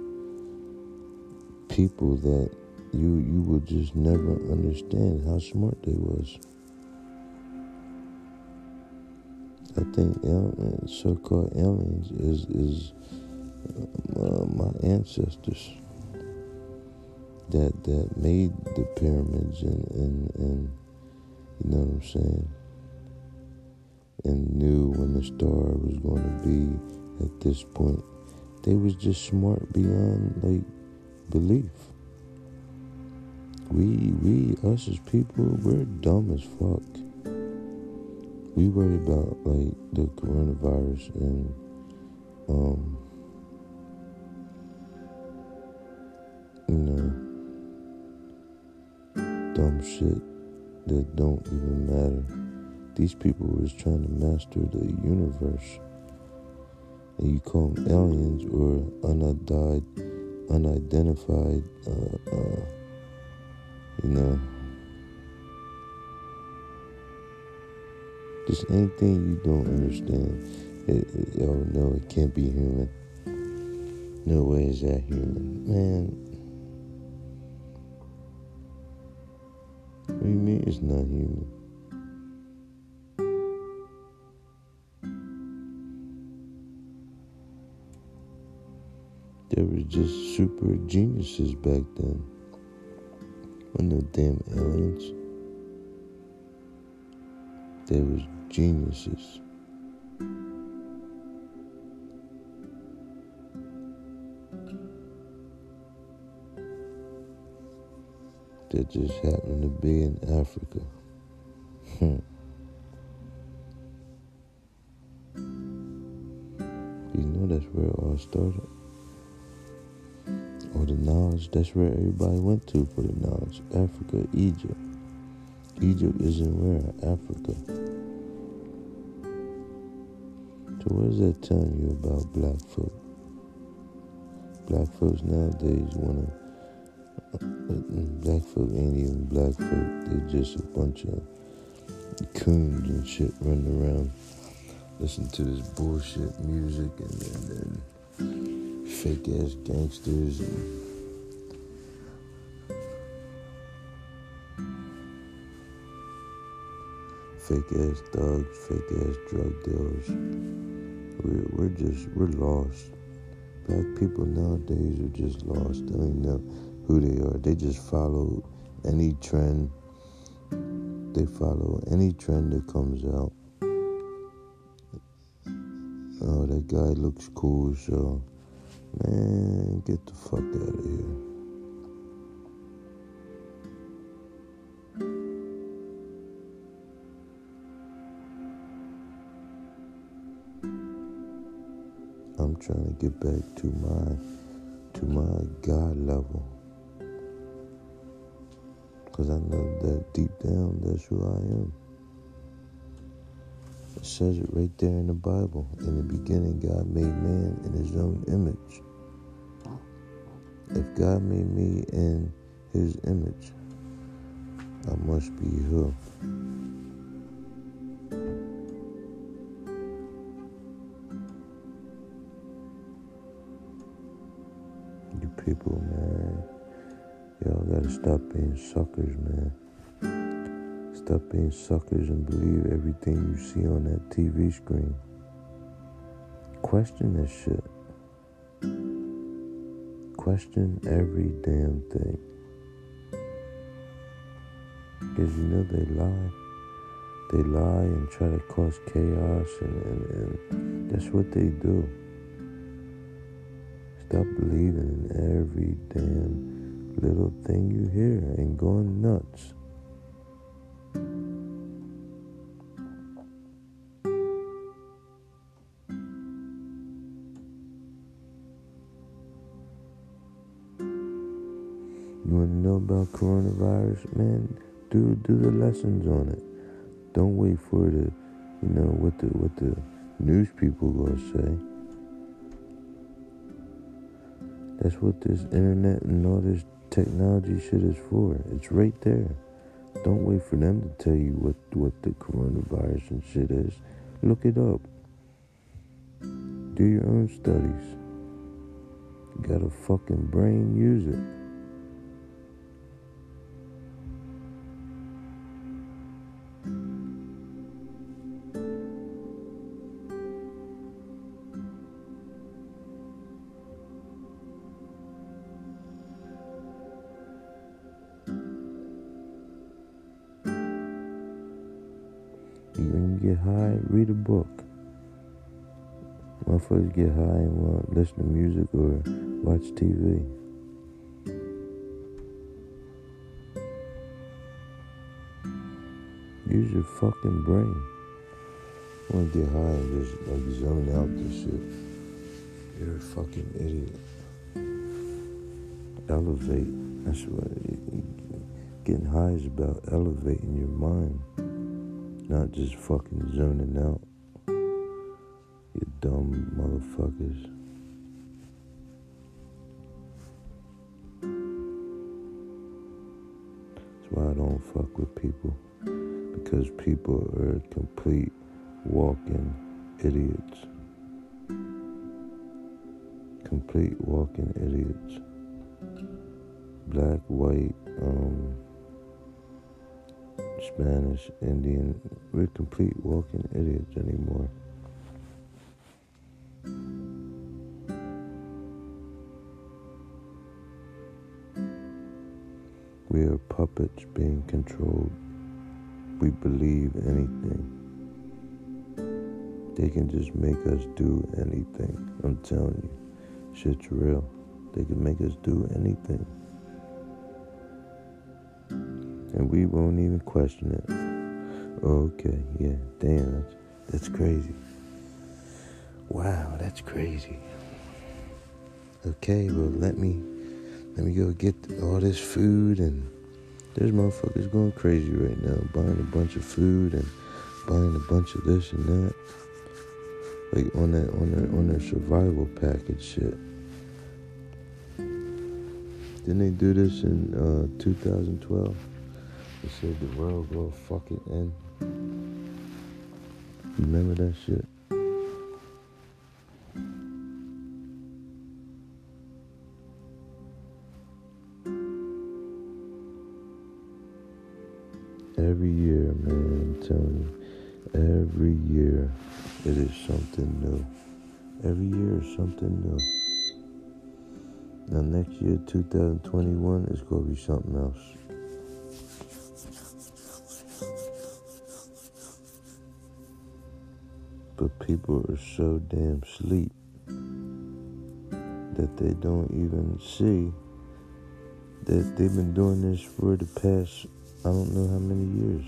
people 1.68 2.16
that 2.16 2.50
you 2.92 3.18
you 3.18 3.42
would 3.42 3.66
just 3.66 3.94
never 3.94 4.34
understand 4.50 5.26
how 5.26 5.38
smart 5.38 5.82
they 5.82 5.92
was. 5.92 6.38
I 9.76 9.82
think 9.94 10.18
aliens, 10.24 11.00
so-called 11.02 11.52
aliens 11.56 12.10
is 12.12 12.46
is 12.50 12.92
uh, 14.16 14.44
my 14.46 14.70
ancestors 14.82 15.70
that 17.50 17.72
that 17.84 18.16
made 18.16 18.52
the 18.76 18.84
pyramids 18.96 19.62
and 19.62 19.90
and 19.92 20.34
and 20.36 20.70
you 21.62 21.70
know 21.70 21.78
what 21.78 21.94
I'm 21.94 22.02
saying 22.02 22.48
and 24.24 24.50
knew 24.54 24.92
when 24.96 25.14
the 25.14 25.24
star 25.24 25.48
was 25.48 25.96
going 25.98 26.22
to 26.22 26.46
be 26.46 27.24
at 27.24 27.40
this 27.40 27.62
point. 27.62 28.02
They 28.62 28.74
was 28.74 28.94
just 28.94 29.24
smart 29.24 29.72
beyond 29.72 30.40
like 30.42 30.64
belief. 31.30 31.70
We 33.70 34.12
we 34.20 34.56
us 34.68 34.88
as 34.88 34.98
people 35.00 35.44
we're 35.62 35.84
dumb 35.84 36.32
as 36.34 36.42
fuck. 36.42 36.82
We 38.56 38.68
worry 38.68 38.96
about 38.96 39.38
like 39.46 39.74
the 39.92 40.06
coronavirus 40.20 41.14
and 41.14 41.54
um 42.48 42.98
you 46.68 46.74
know 46.74 47.30
dumb 49.54 49.80
shit 49.82 50.20
that 50.88 51.14
don't 51.14 51.46
even 51.46 51.86
matter. 51.86 52.24
These 52.96 53.14
people 53.14 53.46
was 53.46 53.72
trying 53.72 54.02
to 54.02 54.10
master 54.10 54.60
the 54.60 54.84
universe. 55.02 55.78
And 57.18 57.30
you 57.30 57.40
call 57.40 57.68
them 57.68 57.86
aliens 57.88 58.44
or 58.50 59.08
unidentified, 59.08 59.84
unidentified, 60.50 61.64
uh, 61.86 62.36
uh, 62.36 62.79
you 64.02 64.10
know, 64.10 64.40
just 68.46 68.64
anything 68.70 69.28
you 69.28 69.40
don't 69.44 69.66
understand. 69.66 70.86
It, 70.88 71.06
it, 71.14 71.42
oh 71.42 71.64
no, 71.72 71.94
it 71.94 72.08
can't 72.08 72.34
be 72.34 72.50
human. 72.50 72.88
No 74.24 74.42
way 74.42 74.64
is 74.64 74.80
that 74.82 75.02
human, 75.02 75.66
man. 75.66 76.30
What 80.06 80.22
do 80.22 80.28
you 80.28 80.34
mean 80.34 80.64
it's 80.66 80.80
not 80.80 81.06
human? 81.06 81.46
They 89.50 89.62
were 89.62 89.82
just 89.82 90.36
super 90.36 90.76
geniuses 90.86 91.54
back 91.54 91.82
then. 91.96 92.39
When 93.72 93.88
the 93.88 94.02
damn 94.12 94.42
aliens. 94.52 95.12
They 97.86 98.00
was 98.00 98.22
geniuses. 98.48 99.40
That 108.70 108.88
just 108.88 109.14
happened 109.14 109.62
to 109.62 109.68
be 109.68 110.02
in 110.02 110.18
Africa. 110.22 110.80
Hmm. 111.98 112.18
You 117.14 117.26
know 117.26 117.46
that's 117.46 117.64
where 117.72 117.86
it 117.86 117.94
all 117.98 118.16
started 118.18 118.79
the 120.90 120.96
knowledge. 120.96 121.50
That's 121.50 121.74
where 121.74 121.88
everybody 121.88 122.38
went 122.38 122.66
to 122.68 122.86
for 122.94 123.02
the 123.02 123.12
knowledge. 123.20 123.62
Africa, 123.70 124.26
Egypt. 124.34 124.76
Egypt 125.80 126.20
isn't 126.20 126.54
where? 126.56 127.12
Africa. 127.12 127.54
So 130.82 130.86
what 130.94 131.12
is 131.12 131.18
that 131.20 131.42
telling 131.42 131.78
you 131.80 131.90
about 131.92 132.32
black 132.32 132.60
folk? 132.68 132.92
Black 134.66 134.88
folks 134.98 135.22
nowadays 135.22 135.94
wanna 135.94 136.30
black 138.22 138.42
folk 138.42 138.70
ain't 138.74 138.96
even 138.96 139.24
black 139.26 139.54
folk. 139.54 140.04
They're 140.06 140.28
just 140.40 140.56
a 140.56 140.62
bunch 140.62 141.04
of 141.04 141.22
coons 142.34 142.88
and 142.88 143.06
shit 143.06 143.32
running 143.40 143.82
around 143.82 144.10
listen 145.00 145.26
to 145.30 145.42
this 145.44 145.66
bullshit 145.68 146.38
music 146.40 146.90
and, 146.98 147.22
and, 147.22 147.82
and 148.18 148.69
fake 148.90 149.28
ass 149.40 149.54
gangsters 149.64 150.40
and 150.40 150.90
fake 157.38 157.72
ass 157.72 158.02
thugs, 158.12 158.58
fake 158.68 158.92
ass 158.98 159.16
drug 159.30 159.64
dealers. 159.64 160.08
We're, 161.22 161.46
we're 161.52 161.68
just, 161.68 162.08
we're 162.10 162.26
lost. 162.26 162.90
Black 163.66 163.86
people 163.98 164.26
nowadays 164.26 165.00
are 165.00 165.16
just 165.16 165.46
lost. 165.46 165.86
They 165.86 165.94
don't 165.94 166.20
know 166.20 166.42
who 166.86 167.00
they 167.00 167.22
are. 167.24 167.38
They 167.38 167.54
just 167.54 167.88
follow 167.88 168.42
any 168.84 169.14
trend. 169.22 169.70
They 171.14 171.26
follow 171.26 171.80
any 171.90 172.12
trend 172.12 172.52
that 172.52 172.66
comes 172.70 173.04
out. 173.04 173.32
Oh, 176.22 176.44
that 176.46 176.66
guy 176.66 176.92
looks 177.00 177.30
cool, 177.34 177.74
so 177.74 178.22
man, 178.98 179.80
get 179.86 180.04
the 180.06 180.14
fuck 180.14 180.40
out 180.40 180.78
of 180.78 180.84
here. 180.84 181.16
I'm 192.38 192.56
trying 192.56 192.86
to 192.86 192.92
get 193.00 193.20
back 193.20 193.56
to 193.56 193.66
my 193.68 194.16
to 194.94 195.06
my 195.06 195.44
God 195.62 195.96
level. 195.98 196.44
Cause 199.12 199.30
I 199.30 199.38
know 199.38 199.78
that 199.82 200.14
deep 200.14 200.30
down 200.42 200.80
that's 200.84 201.04
who 201.06 201.22
I 201.24 201.38
am. 201.38 201.72
Says 204.02 204.38
it 204.38 204.46
right 204.52 204.70
there 204.78 204.90
in 204.90 205.06
the 205.08 205.14
Bible. 205.14 205.68
In 205.80 205.96
the 205.96 206.02
beginning 206.02 206.60
God 206.60 206.86
made 206.88 207.04
man 207.04 207.60
in 207.64 207.72
his 207.74 207.96
own 207.96 208.24
image. 208.28 208.82
If 210.70 210.94
God 210.96 211.22
made 211.22 211.50
me 211.50 211.84
in 211.92 212.32
his 212.72 212.96
image, 213.06 213.52
I 214.90 214.96
must 215.06 215.36
be 215.36 215.48
who? 215.64 215.94
You 225.20 225.28
people, 225.44 225.80
man. 225.80 226.44
Y'all 227.44 227.64
gotta 227.64 227.90
stop 227.90 228.20
being 228.32 228.56
suckers, 228.56 229.16
man. 229.18 229.52
Stop 231.10 231.32
being 231.32 231.50
suckers 231.50 232.08
and 232.08 232.24
believe 232.24 232.72
everything 232.72 233.16
you 233.16 233.36
see 233.36 233.66
on 233.66 233.82
that 233.82 234.10
TV 234.10 234.54
screen. 234.54 234.94
Question 236.62 237.20
this 237.20 237.32
shit. 237.32 237.64
Question 240.16 240.80
every 240.86 241.30
damn 241.42 241.82
thing. 241.90 242.16
Because 245.00 245.36
you 245.36 245.42
know 245.48 245.64
they 245.64 245.84
lie. 245.96 246.30
They 247.32 247.42
lie 247.42 247.90
and 247.90 248.08
try 248.08 248.28
to 248.28 248.38
cause 248.48 248.78
chaos, 248.86 249.48
and, 249.62 249.82
and, 249.82 250.52
and 250.52 250.90
that's 250.92 251.06
what 251.06 251.32
they 251.32 251.48
do. 251.48 251.88
Stop 254.06 254.26
believing 254.38 255.10
in 255.10 255.40
every 255.40 255.74
damn 255.92 256.94
little 257.02 257.32
thing 257.44 257.68
you 257.68 257.88
hear 257.88 258.18
and 258.38 258.56
going 258.56 259.02
nuts. 259.02 259.54
Do 275.30 275.38
the 275.38 275.52
lessons 275.52 276.08
on 276.08 276.28
it. 276.28 276.42
Don't 277.14 277.36
wait 277.36 277.60
for 277.70 277.84
the, 277.84 278.10
you 278.62 278.68
know, 278.68 278.90
what 278.98 279.16
the 279.20 279.26
what 279.26 279.54
the 279.54 279.76
news 280.18 280.48
people 280.58 280.90
gonna 280.90 281.16
say. 281.30 281.54
That's 284.80 284.96
what 284.96 285.20
this 285.20 285.42
internet 285.52 286.02
and 286.02 286.26
all 286.26 286.40
this 286.40 286.64
technology 286.90 287.60
shit 287.60 287.80
is 287.80 287.96
for. 288.10 288.40
It's 288.50 288.72
right 288.72 289.00
there. 289.02 289.30
Don't 290.02 290.24
wait 290.24 290.42
for 290.42 290.56
them 290.56 290.82
to 290.82 290.88
tell 291.04 291.14
you 291.14 291.34
what 291.34 291.54
what 291.74 292.02
the 292.02 292.10
coronavirus 292.10 293.10
and 293.12 293.22
shit 293.32 293.52
is. 293.52 293.74
Look 294.24 294.44
it 294.44 294.58
up. 294.58 294.80
Do 296.74 296.84
your 296.84 297.06
own 297.06 297.28
studies. 297.28 297.86
You 299.36 299.46
got 299.46 299.64
a 299.64 299.70
fucking 299.70 300.26
brain, 300.26 300.76
use 300.76 301.06
it. 301.06 301.39
Get 323.22 323.38
high, 323.38 323.76
read 323.88 324.08
a 324.08 324.14
book. 324.14 324.48
Motherfuckers 326.46 326.94
get 326.94 327.08
high 327.08 327.42
and 327.44 327.56
want 327.56 327.94
listen 327.94 328.16
to 328.16 328.24
music 328.24 328.66
or 328.72 329.02
watch 329.44 329.62
TV. 329.74 330.24
Use 336.48 336.72
your 336.72 336.82
fucking 336.82 337.42
brain. 337.44 337.82
Want 339.10 339.32
to 339.32 339.38
get 339.38 339.48
high 339.52 339.58
and 339.58 340.04
just 340.04 340.16
like 340.26 340.44
zone 340.58 340.88
out 340.96 341.08
this 341.16 341.42
shit. 341.42 341.62
You're 342.78 342.96
a 342.96 343.00
fucking 343.00 343.50
idiot. 343.54 344.00
Elevate. 346.08 347.04
That's 347.04 347.22
what 347.26 347.46
getting 348.84 349.04
high 349.04 349.34
is 349.34 349.46
about. 349.46 349.84
Elevating 349.92 350.56
your 350.56 350.68
mind, 350.68 351.20
not 352.30 352.52
just 352.52 352.76
fucking 352.76 353.32
zoning 353.34 353.76
out. 353.76 354.00
You 354.46 355.86
dumb 356.00 356.30
motherfuckers. 356.56 357.42
That's 363.82 364.12
why 364.12 364.30
I 364.30 364.34
don't 364.34 364.62
fuck 364.72 364.96
with 364.96 365.12
people. 365.20 365.56
Because 366.34 366.70
people 366.78 367.28
are 367.36 367.60
complete 367.74 368.32
walking 368.84 369.52
idiots. 369.98 370.66
Complete 373.44 374.00
walking 374.02 374.54
idiots. 374.54 375.20
Black, 376.86 377.18
white, 377.26 377.74
um, 378.00 378.54
Spanish, 380.80 381.30
Indian. 381.42 382.00
We're 382.32 382.46
complete 382.48 382.96
walking 383.04 383.46
idiots 383.54 383.98
anymore. 383.98 384.48
We 393.10 393.24
are 393.24 393.36
puppets 393.36 394.04
being 394.14 394.42
controlled. 394.46 395.12
We 396.18 396.30
believe 396.30 396.96
anything. 397.06 397.76
They 399.76 399.90
can 399.90 400.08
just 400.08 400.34
make 400.34 400.66
us 400.66 400.86
do 400.96 401.28
anything. 401.36 402.10
I'm 402.24 402.38
telling 402.38 402.80
you. 402.82 403.54
Shit's 403.54 403.92
real. 403.92 404.24
They 404.72 404.84
can 404.84 405.02
make 405.04 405.20
us 405.20 405.36
do 405.42 405.68
anything. 405.74 406.24
And 409.40 409.50
we 409.50 409.64
won't 409.64 409.98
even 409.98 410.20
question 410.20 410.74
it. 410.76 411.82
Okay, 411.82 412.42
yeah, 412.58 412.76
damn, 412.98 413.40
that's, 413.40 413.54
that's 413.88 414.08
crazy. 414.10 414.54
Wow, 416.10 416.58
that's 416.58 416.82
crazy. 416.82 417.38
Okay, 419.06 419.48
well 419.48 419.70
let 419.70 419.96
me 419.96 420.20
let 420.94 421.06
me 421.06 421.14
go 421.14 421.30
get 421.30 421.54
all 421.82 422.00
this 422.00 422.18
food 422.20 422.80
and 422.80 423.10
there's 423.76 423.92
motherfuckers 423.92 424.52
going 424.52 424.72
crazy 424.72 425.10
right 425.10 425.42
now, 425.42 425.56
buying 425.72 425.98
a 425.98 426.14
bunch 426.14 426.36
of 426.36 426.44
food 426.44 426.92
and 426.92 427.08
buying 427.66 427.96
a 427.96 428.12
bunch 428.12 428.34
of 428.34 428.44
this 428.44 428.72
and 428.72 428.84
that. 428.84 429.14
Like 430.52 430.76
on 430.76 430.92
that 430.92 431.08
on 431.14 431.30
their 431.30 431.48
on 431.58 431.66
their 431.66 431.80
survival 431.80 432.46
package 432.60 433.02
shit. 433.02 433.38
Didn't 436.26 436.40
they 436.40 436.50
do 436.50 436.74
this 436.74 437.04
in 437.04 437.34
uh, 437.34 437.82
2012? 437.82 438.76
This 439.62 439.78
shit, 439.78 440.00
the 440.00 440.20
world 440.20 440.54
will 440.54 440.70
fucking 440.70 441.20
end. 441.30 441.52
Remember 443.78 444.14
that 444.14 444.34
shit? 444.46 444.64
Every 455.36 455.72
year, 455.72 456.14
man, 456.22 456.76
I'm 456.80 456.82
telling 456.86 457.18
you, 457.20 457.30
every 457.94 458.54
year 458.72 459.12
it 459.66 459.76
is 459.76 459.94
something 460.06 460.60
new. 460.60 460.86
Every 461.68 461.86
year 461.86 462.20
is 462.22 462.36
something 462.36 462.80
new. 462.80 462.98
Now, 464.88 465.02
next 465.02 465.32
year, 465.42 465.58
2021, 465.66 466.86
is 466.86 467.02
going 467.02 467.24
to 467.24 467.30
be 467.30 467.36
something 467.36 467.76
else. 467.76 468.19
People 474.78 475.24
are 475.28 475.38
so 475.56 475.78
damn 475.88 476.22
sleep 476.24 476.72
that 478.76 478.96
they 478.96 479.14
don't 479.14 479.50
even 479.52 479.98
see 480.00 480.52
that 481.84 482.16
they've 482.16 482.34
been 482.34 482.54
doing 482.54 482.80
this 482.80 483.02
for 483.02 483.36
the 483.36 483.46
past 483.60 484.06
I 484.42 484.48
don't 484.48 484.74
know 484.74 484.88
how 484.88 484.98
many 484.98 485.26
years. 485.38 485.66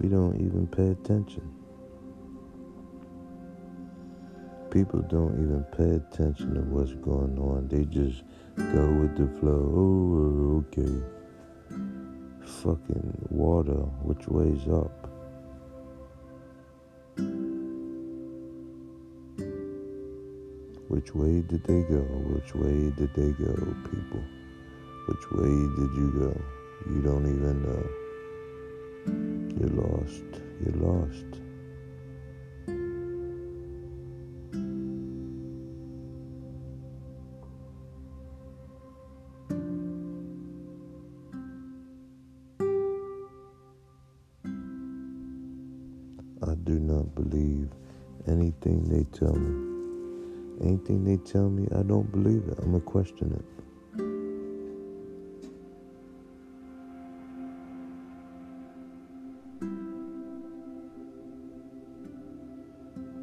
We 0.00 0.08
don't 0.08 0.36
even 0.36 0.68
pay 0.68 0.90
attention. 0.90 1.42
People 4.70 5.00
don't 5.02 5.34
even 5.42 5.64
pay 5.76 5.96
attention 5.96 6.54
to 6.54 6.60
what's 6.60 6.92
going 6.92 7.36
on. 7.36 7.66
They 7.66 7.84
just 7.86 8.22
go 8.56 8.86
with 8.92 9.16
the 9.16 9.26
flow. 9.40 9.72
Oh, 9.74 10.64
okay. 10.68 11.15
Fucking 12.66 13.28
water, 13.30 13.78
which 14.02 14.26
way's 14.26 14.66
up? 14.66 15.06
Which 20.88 21.14
way 21.14 21.42
did 21.42 21.62
they 21.62 21.82
go? 21.82 22.02
Which 22.34 22.56
way 22.56 22.90
did 22.90 23.14
they 23.14 23.30
go, 23.38 23.54
people? 23.88 24.24
Which 25.06 25.30
way 25.30 25.54
did 25.78 25.92
you 25.94 26.10
go? 26.18 26.42
You 26.90 27.02
don't 27.02 27.26
even 27.26 27.62
know. 27.62 27.86
You're 29.60 29.76
lost. 29.84 30.42
You're 30.60 30.82
lost. 30.82 31.45
Tell 51.36 51.50
me, 51.50 51.68
I 51.78 51.82
don't 51.82 52.10
believe 52.10 52.44
it. 52.48 52.58
I'm 52.62 52.70
going 52.70 52.80
to 52.80 52.86
question 52.86 53.28
it. 53.38 53.44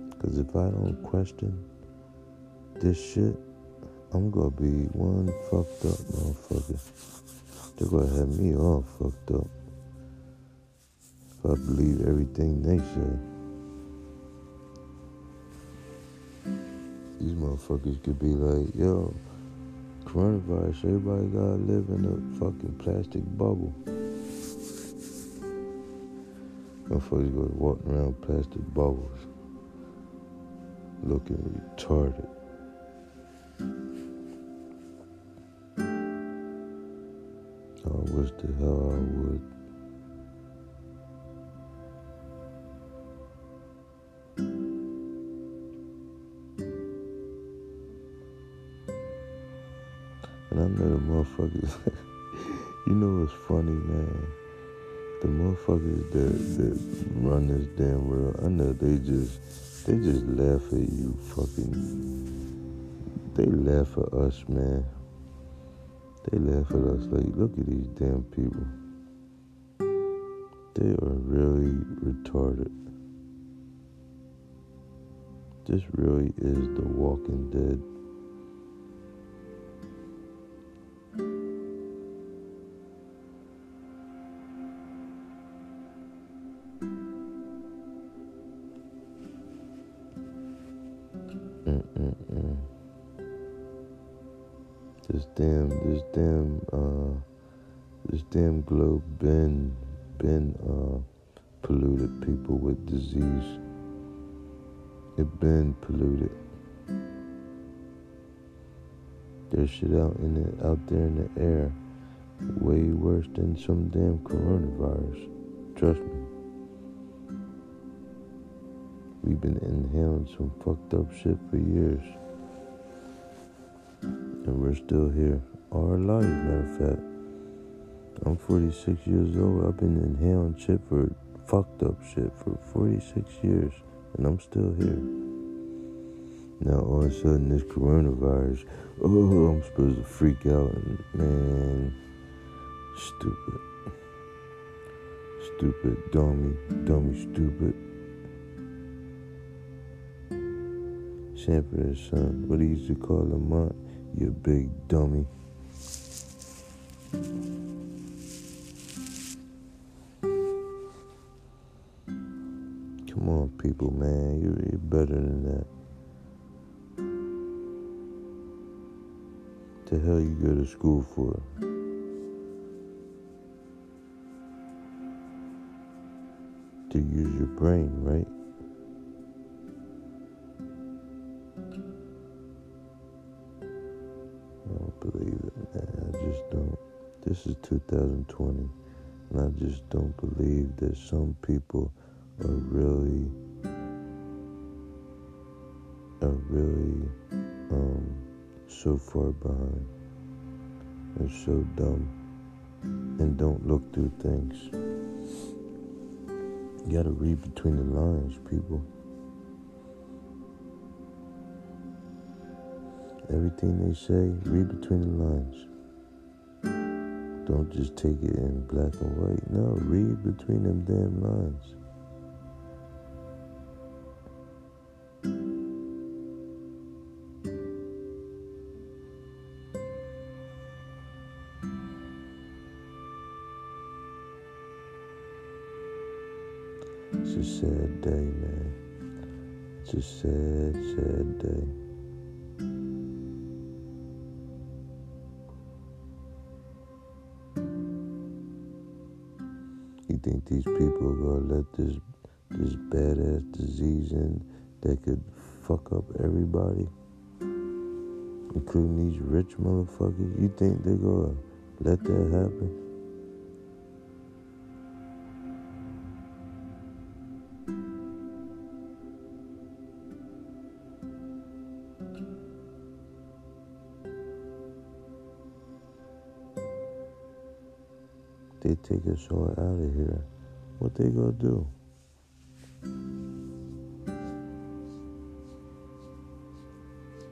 Because 0.09 0.37
if 0.37 0.49
I 0.55 0.69
don't 0.69 1.01
question 1.03 1.65
this 2.79 3.01
shit, 3.03 3.35
I'm 4.13 4.29
going 4.29 4.51
to 4.51 4.61
be 4.61 4.85
one 4.93 5.27
fucked 5.49 5.85
up 5.85 5.99
motherfucker. 6.13 6.79
They're 7.77 7.89
going 7.89 8.09
to 8.09 8.15
have 8.15 8.29
me 8.39 8.55
all 8.55 8.85
fucked 8.99 9.31
up. 9.31 9.47
If 11.31 11.51
I 11.51 11.55
believe 11.55 12.07
everything 12.07 12.61
they 12.61 12.77
say. 12.77 13.32
These 17.33 17.41
motherfuckers 17.41 18.03
could 18.03 18.19
be 18.19 18.27
like, 18.27 18.75
yo, 18.75 19.13
coronavirus, 20.05 20.83
everybody 20.85 21.27
gotta 21.27 21.55
live 21.55 21.89
in 21.89 22.05
a 22.05 22.39
fucking 22.39 22.75
plastic 22.79 23.23
bubble. 23.37 23.73
Motherfuckers 26.89 27.33
go 27.35 27.49
walking 27.55 27.91
around 27.91 28.21
plastic 28.21 28.61
bubbles, 28.73 29.19
looking 31.03 31.61
retarded. 31.77 32.29
Oh, 37.85 38.05
I 38.07 38.11
wish 38.11 38.31
the 38.41 38.47
hell 38.59 38.82
know 53.13 53.21
what's 53.21 53.33
funny, 53.47 53.71
man? 53.71 54.27
The 55.21 55.27
motherfuckers 55.27 56.11
that, 56.11 56.57
that 56.57 56.79
run 57.15 57.47
this 57.47 57.67
damn 57.77 58.07
world, 58.07 58.39
I 58.43 58.47
know 58.49 58.73
they 58.73 58.97
just, 58.97 59.85
they 59.85 59.97
just 59.97 60.25
laugh 60.25 60.65
at 60.73 60.89
you 60.89 61.17
fucking, 61.35 61.73
they 63.35 63.45
laugh 63.45 63.97
at 63.97 64.13
us, 64.13 64.43
man. 64.47 64.85
They 66.29 66.37
laugh 66.39 66.71
at 66.71 66.83
us 66.83 67.05
like, 67.07 67.35
look 67.35 67.57
at 67.57 67.65
these 67.65 67.87
damn 67.99 68.23
people. 68.23 68.65
They 70.75 70.89
are 70.89 71.15
really 71.27 71.73
retarded. 72.03 72.71
This 75.65 75.83
really 75.93 76.33
is 76.37 76.75
the 76.75 76.81
walking 76.81 77.49
dead. 77.49 77.92
Globe 98.73 99.03
been, 99.19 99.75
been, 100.17 100.55
uh, 100.65 100.97
polluted 101.61 102.21
people 102.21 102.57
with 102.57 102.83
disease. 102.87 103.59
It 105.15 105.39
been 105.39 105.75
polluted. 105.81 106.31
There's 109.51 109.69
shit 109.69 109.93
out 109.93 110.15
in 110.17 110.37
it, 110.37 110.65
out 110.65 110.79
there 110.87 111.05
in 111.05 111.15
the 111.21 111.41
air, 111.41 111.71
way 112.59 112.81
worse 113.05 113.27
than 113.35 113.55
some 113.55 113.89
damn 113.89 114.17
coronavirus. 114.29 115.29
Trust 115.75 115.99
me. 115.99 116.19
We've 119.23 119.39
been 119.39 119.59
inhaling 119.59 120.27
some 120.35 120.51
fucked 120.65 120.95
up 120.95 121.13
shit 121.13 121.37
for 121.51 121.57
years. 121.57 122.03
And 124.01 124.59
we're 124.59 124.75
still 124.75 125.09
here. 125.09 125.39
Our 125.71 125.99
lives, 125.99 126.25
matter 126.25 126.65
of 126.65 126.77
fact. 126.79 127.12
I'm 128.25 128.37
46 128.37 129.05
years 129.05 129.37
old. 129.37 129.65
I've 129.65 129.77
been 129.77 129.97
inhaling 130.01 130.57
shit 130.57 130.79
for 130.87 131.09
fucked 131.45 131.83
up 131.83 131.95
shit 132.13 132.31
for 132.37 132.57
46 132.71 133.29
years. 133.43 133.73
And 134.17 134.25
I'm 134.25 134.39
still 134.39 134.73
here. 134.75 135.01
Now 136.61 136.79
all 136.79 137.03
of 137.03 137.11
a 137.11 137.13
sudden 137.13 137.49
this 137.49 137.63
coronavirus, 137.63 138.65
oh, 139.03 139.47
I'm 139.47 139.63
supposed 139.63 139.97
to 139.97 140.03
freak 140.03 140.45
out 140.45 140.71
and 140.71 141.03
man, 141.13 141.93
stupid. 142.95 143.59
Stupid, 145.57 145.97
dummy, 146.11 146.55
dummy, 146.85 147.19
stupid. 147.19 147.73
Sanford 151.35 151.97
son. 151.97 152.45
What 152.47 152.61
he 152.61 152.67
used 152.67 152.87
to 152.87 152.95
call 152.95 153.27
Lamont, 153.27 153.75
you 154.17 154.29
big 154.31 154.69
dummy. 154.87 155.25
People, 163.73 163.91
man. 163.91 164.39
You're, 164.39 164.59
you're 164.69 164.77
better 164.77 165.15
than 165.15 165.43
that. 165.45 165.65
The 169.89 169.99
hell 169.99 170.19
you 170.19 170.35
go 170.43 170.53
to 170.53 170.65
school 170.67 171.01
for? 171.15 171.41
To 176.91 176.99
use 176.99 177.35
your 177.35 177.47
brain, 177.47 177.91
right? 178.03 178.27
I 184.65 184.77
don't 184.77 184.99
believe 184.99 185.39
it, 185.45 185.75
man. 185.75 185.89
I 185.97 186.11
just 186.29 186.51
don't. 186.51 186.77
This 187.25 187.47
is 187.47 187.55
2020, 187.63 188.69
and 189.31 189.41
I 189.41 189.49
just 189.59 189.89
don't 189.89 190.15
believe 190.17 190.75
that 190.77 190.95
some 190.95 191.35
people 191.41 191.91
are 192.43 192.47
really, 192.47 193.31
are 196.23 196.39
really 196.49 197.09
um, 197.71 198.15
so 198.67 198.97
far 198.97 199.31
behind 199.31 199.85
and 201.19 201.31
so 201.31 201.53
dumb 201.75 202.07
and 203.19 203.37
don't 203.37 203.65
look 203.67 203.93
through 203.93 204.11
things. 204.19 204.69
You 206.87 206.97
gotta 206.97 207.11
read 207.11 207.41
between 207.41 207.77
the 207.77 207.99
lines, 207.99 208.39
people. 208.49 208.83
Everything 213.29 213.87
they 213.87 213.93
say, 213.93 214.31
read 214.49 214.79
between 214.79 215.01
the 215.01 215.23
lines. 215.23 215.67
Don't 217.47 217.69
just 217.71 217.95
take 217.97 218.21
it 218.23 218.35
in 218.35 218.65
black 218.67 218.93
and 219.01 219.17
white. 219.17 219.51
No, 219.51 219.77
read 219.81 220.23
between 220.23 220.63
them 220.63 220.83
damn 220.85 221.21
lines. 221.21 221.82
You 250.13 250.19
think 250.19 250.45
these 250.45 250.63
people 250.63 251.09
are 251.09 251.15
gonna 251.15 251.55
let 251.55 251.73
this 251.73 251.97
this 252.51 252.75
badass 252.75 253.51
disease 253.51 254.11
in 254.11 254.45
that 254.81 255.01
could 255.01 255.23
fuck 255.67 255.91
up 255.91 256.03
everybody, 256.23 256.87
including 258.53 259.09
these 259.09 259.19
rich 259.19 259.57
motherfuckers? 259.57 260.39
You 260.39 260.53
think 260.55 260.83
they're 260.83 260.97
gonna 260.97 261.33
let 261.79 262.03
that 262.03 262.31
happen? 262.31 262.82
Take 278.83 279.05
us 279.07 279.27
all 279.31 279.49
out 279.51 279.79
of 279.79 279.95
here. 279.95 280.21
What 280.79 280.93
they 280.95 281.07
gonna 281.07 281.31
do? 281.31 281.65